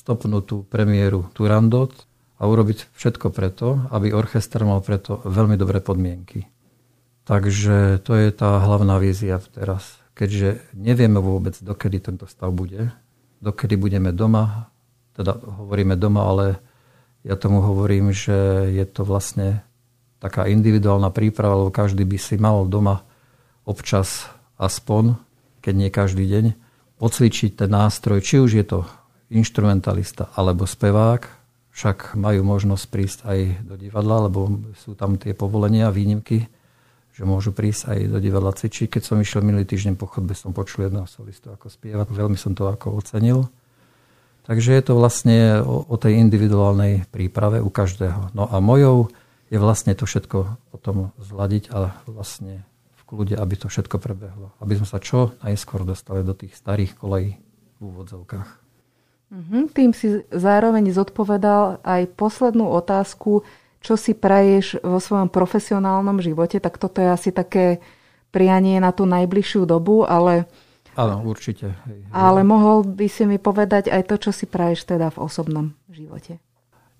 stopnutú 0.00 0.64
premiéru 0.64 1.28
Turandot 1.36 1.92
a 2.40 2.48
urobiť 2.48 2.88
všetko 2.96 3.28
preto, 3.28 3.84
aby 3.92 4.16
orchester 4.16 4.64
mal 4.64 4.80
preto 4.80 5.20
veľmi 5.28 5.60
dobré 5.60 5.84
podmienky. 5.84 6.48
Takže 7.28 8.00
to 8.00 8.16
je 8.16 8.32
tá 8.32 8.64
hlavná 8.64 8.96
vízia 8.96 9.36
teraz. 9.52 10.00
Keďže 10.16 10.64
nevieme 10.72 11.20
vôbec, 11.20 11.52
dokedy 11.60 12.00
tento 12.00 12.24
stav 12.24 12.48
bude, 12.48 12.88
dokedy 13.44 13.76
budeme 13.76 14.16
doma, 14.16 14.72
teda 15.12 15.36
hovoríme 15.36 16.00
doma, 16.00 16.24
ale 16.24 16.46
ja 17.20 17.36
tomu 17.36 17.60
hovorím, 17.60 18.16
že 18.16 18.72
je 18.72 18.84
to 18.88 19.04
vlastne 19.04 19.60
taká 20.16 20.48
individuálna 20.48 21.12
príprava, 21.12 21.60
lebo 21.60 21.72
každý 21.72 22.08
by 22.08 22.16
si 22.16 22.40
mal 22.40 22.64
doma 22.64 23.04
občas 23.68 24.32
aspoň, 24.56 25.20
keď 25.60 25.74
nie 25.76 25.90
každý 25.92 26.24
deň, 26.24 26.44
pocvičiť 26.96 27.64
ten 27.64 27.70
nástroj, 27.72 28.24
či 28.24 28.40
už 28.40 28.60
je 28.60 28.64
to 28.64 28.88
instrumentalista 29.30 30.28
alebo 30.34 30.66
spevák, 30.66 31.40
však 31.70 32.18
majú 32.18 32.42
možnosť 32.42 32.84
prísť 32.90 33.18
aj 33.24 33.38
do 33.62 33.74
divadla, 33.78 34.26
lebo 34.26 34.50
sú 34.74 34.98
tam 34.98 35.14
tie 35.16 35.32
povolenia, 35.32 35.94
výnimky, 35.94 36.50
že 37.14 37.22
môžu 37.22 37.54
prísť 37.54 37.94
aj 37.94 37.98
do 38.10 38.18
divadla 38.18 38.50
cvičiť. 38.50 38.90
Keď 38.98 39.02
som 39.06 39.22
išiel 39.22 39.46
minulý 39.46 39.64
týždeň 39.64 39.94
po 39.94 40.10
chodbe, 40.10 40.34
som 40.34 40.50
počul 40.50 40.90
jedného 40.90 41.06
solistu 41.06 41.54
ako 41.54 41.70
spieva, 41.70 42.02
veľmi 42.04 42.34
som 42.34 42.58
to 42.58 42.66
ako 42.66 42.98
ocenil. 42.98 43.46
Takže 44.50 44.74
je 44.74 44.82
to 44.82 44.98
vlastne 44.98 45.62
o, 45.62 45.86
o 45.86 45.96
tej 46.00 46.18
individuálnej 46.18 47.06
príprave 47.12 47.62
u 47.62 47.70
každého. 47.70 48.34
No 48.34 48.50
a 48.50 48.58
mojou 48.58 49.12
je 49.46 49.58
vlastne 49.62 49.94
to 49.94 50.10
všetko 50.10 50.58
potom 50.74 51.14
zladiť 51.22 51.70
a 51.70 51.94
vlastne 52.10 52.66
v 52.98 53.02
kľude, 53.06 53.38
aby 53.38 53.54
to 53.54 53.70
všetko 53.70 54.02
prebehlo. 54.02 54.50
Aby 54.58 54.82
sme 54.82 54.88
sa 54.90 54.98
čo 54.98 55.38
najskôr 55.44 55.86
dostali 55.86 56.26
do 56.26 56.34
tých 56.34 56.56
starých 56.58 56.98
kolejí 56.98 57.38
v 57.78 57.80
úvodzovkách. 57.80 58.59
Mm-hmm. 59.30 59.62
Tým 59.70 59.90
si 59.94 60.26
zároveň 60.34 60.90
zodpovedal 60.90 61.78
aj 61.86 62.10
poslednú 62.18 62.66
otázku, 62.66 63.46
čo 63.80 63.94
si 63.94 64.12
praješ 64.12 64.82
vo 64.82 64.98
svojom 64.98 65.30
profesionálnom 65.30 66.18
živote, 66.20 66.58
tak 66.60 66.76
toto 66.76 67.00
je 67.00 67.08
asi 67.08 67.30
také 67.32 67.80
prianie 68.34 68.82
na 68.82 68.90
tú 68.90 69.06
najbližšiu 69.06 69.64
dobu, 69.64 70.04
ale... 70.04 70.50
Áno, 70.98 71.22
určite. 71.22 71.78
Hej, 71.86 72.04
hej. 72.04 72.12
Ale 72.12 72.42
mohol 72.42 72.82
by 72.84 73.06
si 73.06 73.24
mi 73.24 73.38
povedať 73.38 73.88
aj 73.88 74.02
to, 74.10 74.16
čo 74.18 74.30
si 74.34 74.44
praješ 74.50 74.84
teda 74.84 75.14
v 75.14 75.22
osobnom 75.22 75.66
živote. 75.88 76.42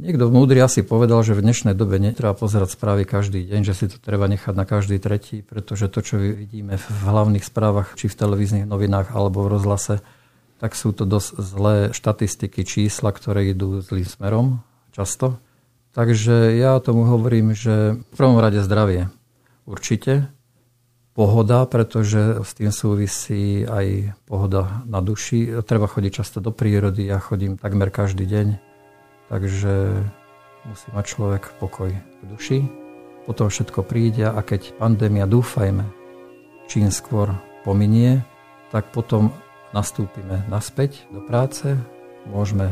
Niekto 0.00 0.32
múdry 0.32 0.64
asi 0.64 0.80
povedal, 0.80 1.20
že 1.20 1.36
v 1.36 1.44
dnešnej 1.44 1.76
dobe 1.76 2.00
netreba 2.00 2.32
pozerať 2.32 2.72
správy 2.72 3.04
každý 3.04 3.44
deň, 3.44 3.60
že 3.68 3.74
si 3.76 3.86
to 3.92 4.00
treba 4.00 4.24
nechať 4.32 4.56
na 4.56 4.64
každý 4.64 4.96
tretí, 4.96 5.44
pretože 5.44 5.92
to, 5.92 6.00
čo 6.00 6.16
vidíme 6.16 6.80
v 6.80 7.00
hlavných 7.04 7.44
správach, 7.44 7.92
či 8.00 8.08
v 8.08 8.16
televíznych 8.16 8.64
novinách 8.64 9.12
alebo 9.12 9.44
v 9.44 9.60
rozhlase, 9.60 10.00
tak 10.60 10.76
sú 10.76 10.92
to 10.92 11.08
dosť 11.08 11.30
zlé 11.40 11.76
štatistiky, 11.96 12.62
čísla, 12.62 13.10
ktoré 13.10 13.50
idú 13.50 13.80
zlým 13.80 14.04
smerom 14.04 14.46
často. 14.92 15.40
Takže 15.96 16.54
ja 16.54 16.78
tomu 16.78 17.08
hovorím, 17.08 17.56
že 17.56 17.98
v 17.98 18.14
prvom 18.14 18.38
rade 18.38 18.62
zdravie. 18.62 19.10
Určite. 19.66 20.30
Pohoda, 21.16 21.66
pretože 21.66 22.46
s 22.46 22.54
tým 22.54 22.70
súvisí 22.70 23.66
aj 23.66 24.14
pohoda 24.28 24.86
na 24.86 25.02
duši. 25.02 25.58
Treba 25.66 25.90
chodiť 25.90 26.12
často 26.14 26.38
do 26.38 26.54
prírody, 26.54 27.08
ja 27.08 27.18
chodím 27.18 27.58
takmer 27.58 27.90
každý 27.90 28.28
deň 28.28 28.70
Takže 29.30 30.02
musí 30.66 30.88
mať 30.90 31.04
človek 31.06 31.54
pokoj 31.62 31.94
v 31.94 32.24
duši. 32.26 32.58
Potom 33.30 33.46
všetko 33.46 33.86
príde 33.86 34.26
a 34.26 34.42
keď 34.42 34.74
pandémia, 34.74 35.30
dúfajme, 35.30 35.86
čím 36.66 36.90
skôr 36.90 37.30
pominie, 37.62 38.26
tak 38.74 38.90
potom 38.90 39.30
nastúpime 39.70 40.42
naspäť 40.50 41.06
do 41.10 41.22
práce, 41.22 41.74
môžeme 42.26 42.70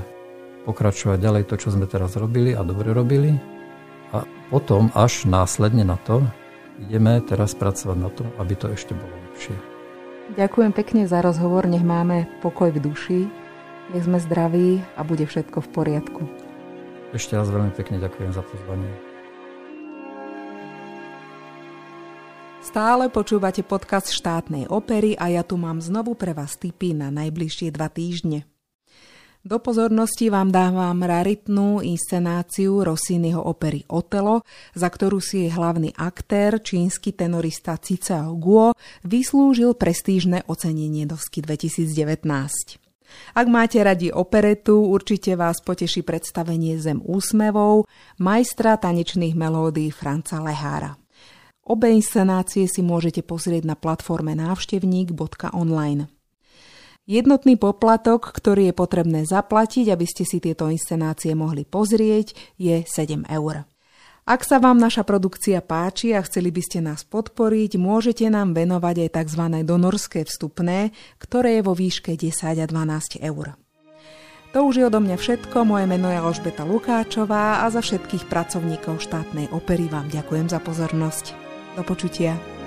pokračovať 0.69 1.19
ďalej 1.19 1.43
to, 1.49 1.55
čo 1.57 1.73
sme 1.73 1.89
teraz 1.89 2.19
robili 2.19 2.53
a 2.53 2.61
dobre 2.61 2.93
robili. 2.93 3.33
A 4.13 4.25
potom 4.53 4.93
až 4.97 5.29
následne 5.29 5.85
na 5.85 5.97
to 6.01 6.25
ideme 6.79 7.21
teraz 7.25 7.57
pracovať 7.57 7.97
na 7.99 8.11
tom, 8.13 8.29
aby 8.41 8.55
to 8.55 8.71
ešte 8.73 8.95
bolo 8.95 9.15
lepšie. 9.31 9.57
Ďakujem 10.37 10.73
pekne 10.77 11.03
za 11.09 11.25
rozhovor, 11.25 11.65
nech 11.65 11.85
máme 11.85 12.29
pokoj 12.45 12.69
v 12.69 12.85
duši, 12.85 13.21
nech 13.97 14.05
sme 14.05 14.21
zdraví 14.21 14.85
a 14.97 15.01
bude 15.01 15.25
všetko 15.25 15.65
v 15.65 15.69
poriadku. 15.73 16.23
Ešte 17.17 17.41
raz 17.41 17.49
veľmi 17.49 17.73
pekne 17.73 17.97
ďakujem 17.97 18.37
za 18.37 18.45
pozvanie. 18.45 19.08
Stále 22.69 23.09
počúvate 23.09 23.65
podcast 23.65 24.13
štátnej 24.13 24.69
opery 24.69 25.17
a 25.17 25.33
ja 25.33 25.41
tu 25.41 25.57
mám 25.57 25.81
znovu 25.81 26.13
pre 26.13 26.37
vás 26.37 26.61
tipy 26.61 26.93
na 26.93 27.09
najbližšie 27.09 27.73
dva 27.73 27.89
týždne. 27.89 28.45
Do 29.41 29.57
pozornosti 29.57 30.29
vám 30.29 30.53
dávam 30.53 31.01
raritnú 31.01 31.81
inscenáciu 31.81 32.85
Rossiniho 32.85 33.41
opery 33.41 33.89
Otelo, 33.89 34.45
za 34.77 34.93
ktorú 34.93 35.17
si 35.17 35.49
jej 35.49 35.51
hlavný 35.57 35.97
aktér, 35.97 36.61
čínsky 36.61 37.17
tenorista 37.17 37.81
Cicao 37.81 38.37
Guo, 38.37 38.77
vyslúžil 39.01 39.73
prestížne 39.73 40.45
ocenenie 40.45 41.09
Dovsky 41.09 41.41
2019. 41.41 41.89
Ak 43.33 43.47
máte 43.49 43.81
radi 43.81 44.13
operetu, 44.13 44.85
určite 44.85 45.41
vás 45.41 45.65
poteší 45.65 46.05
predstavenie 46.05 46.77
Zem 46.77 47.01
úsmevou 47.01 47.89
majstra 48.21 48.77
tanečných 48.77 49.33
melódií 49.33 49.89
Franca 49.89 50.45
Lehára. 50.45 51.01
Obe 51.69 51.93
inscenácie 51.93 52.65
si 52.65 52.81
môžete 52.81 53.21
pozrieť 53.21 53.69
na 53.69 53.77
platforme 53.77 54.33
návštevník.online. 54.33 56.09
Jednotný 57.05 57.61
poplatok, 57.61 58.33
ktorý 58.33 58.73
je 58.73 58.75
potrebné 58.77 59.29
zaplatiť, 59.29 59.93
aby 59.93 60.07
ste 60.09 60.25
si 60.25 60.41
tieto 60.41 60.73
inscenácie 60.73 61.37
mohli 61.37 61.69
pozrieť, 61.69 62.33
je 62.57 62.85
7 62.85 63.29
eur. 63.29 63.69
Ak 64.29 64.45
sa 64.45 64.61
vám 64.61 64.77
naša 64.77 65.09
produkcia 65.09 65.61
páči 65.65 66.13
a 66.13 66.21
chceli 66.21 66.53
by 66.53 66.61
ste 66.65 66.85
nás 66.85 67.05
podporiť, 67.05 67.81
môžete 67.81 68.29
nám 68.29 68.53
venovať 68.53 69.09
aj 69.09 69.11
tzv. 69.25 69.45
donorské 69.65 70.21
vstupné, 70.29 70.93
ktoré 71.17 71.61
je 71.61 71.63
vo 71.65 71.73
výške 71.73 72.13
10 72.17 72.61
a 72.61 72.67
12 72.69 73.25
eur. 73.25 73.57
To 74.53 74.59
už 74.65 74.81
je 74.81 74.85
odo 74.89 75.01
mňa 75.01 75.17
všetko, 75.21 75.65
moje 75.69 75.85
meno 75.89 76.09
je 76.13 76.21
Alžbeta 76.21 76.65
Lukáčová 76.65 77.65
a 77.65 77.73
za 77.73 77.81
všetkých 77.81 78.29
pracovníkov 78.29 79.01
štátnej 79.01 79.49
opery 79.53 79.89
vám 79.89 80.13
ďakujem 80.13 80.49
za 80.49 80.61
pozornosť. 80.61 81.48
Do 81.79 81.85
počutia. 81.85 82.58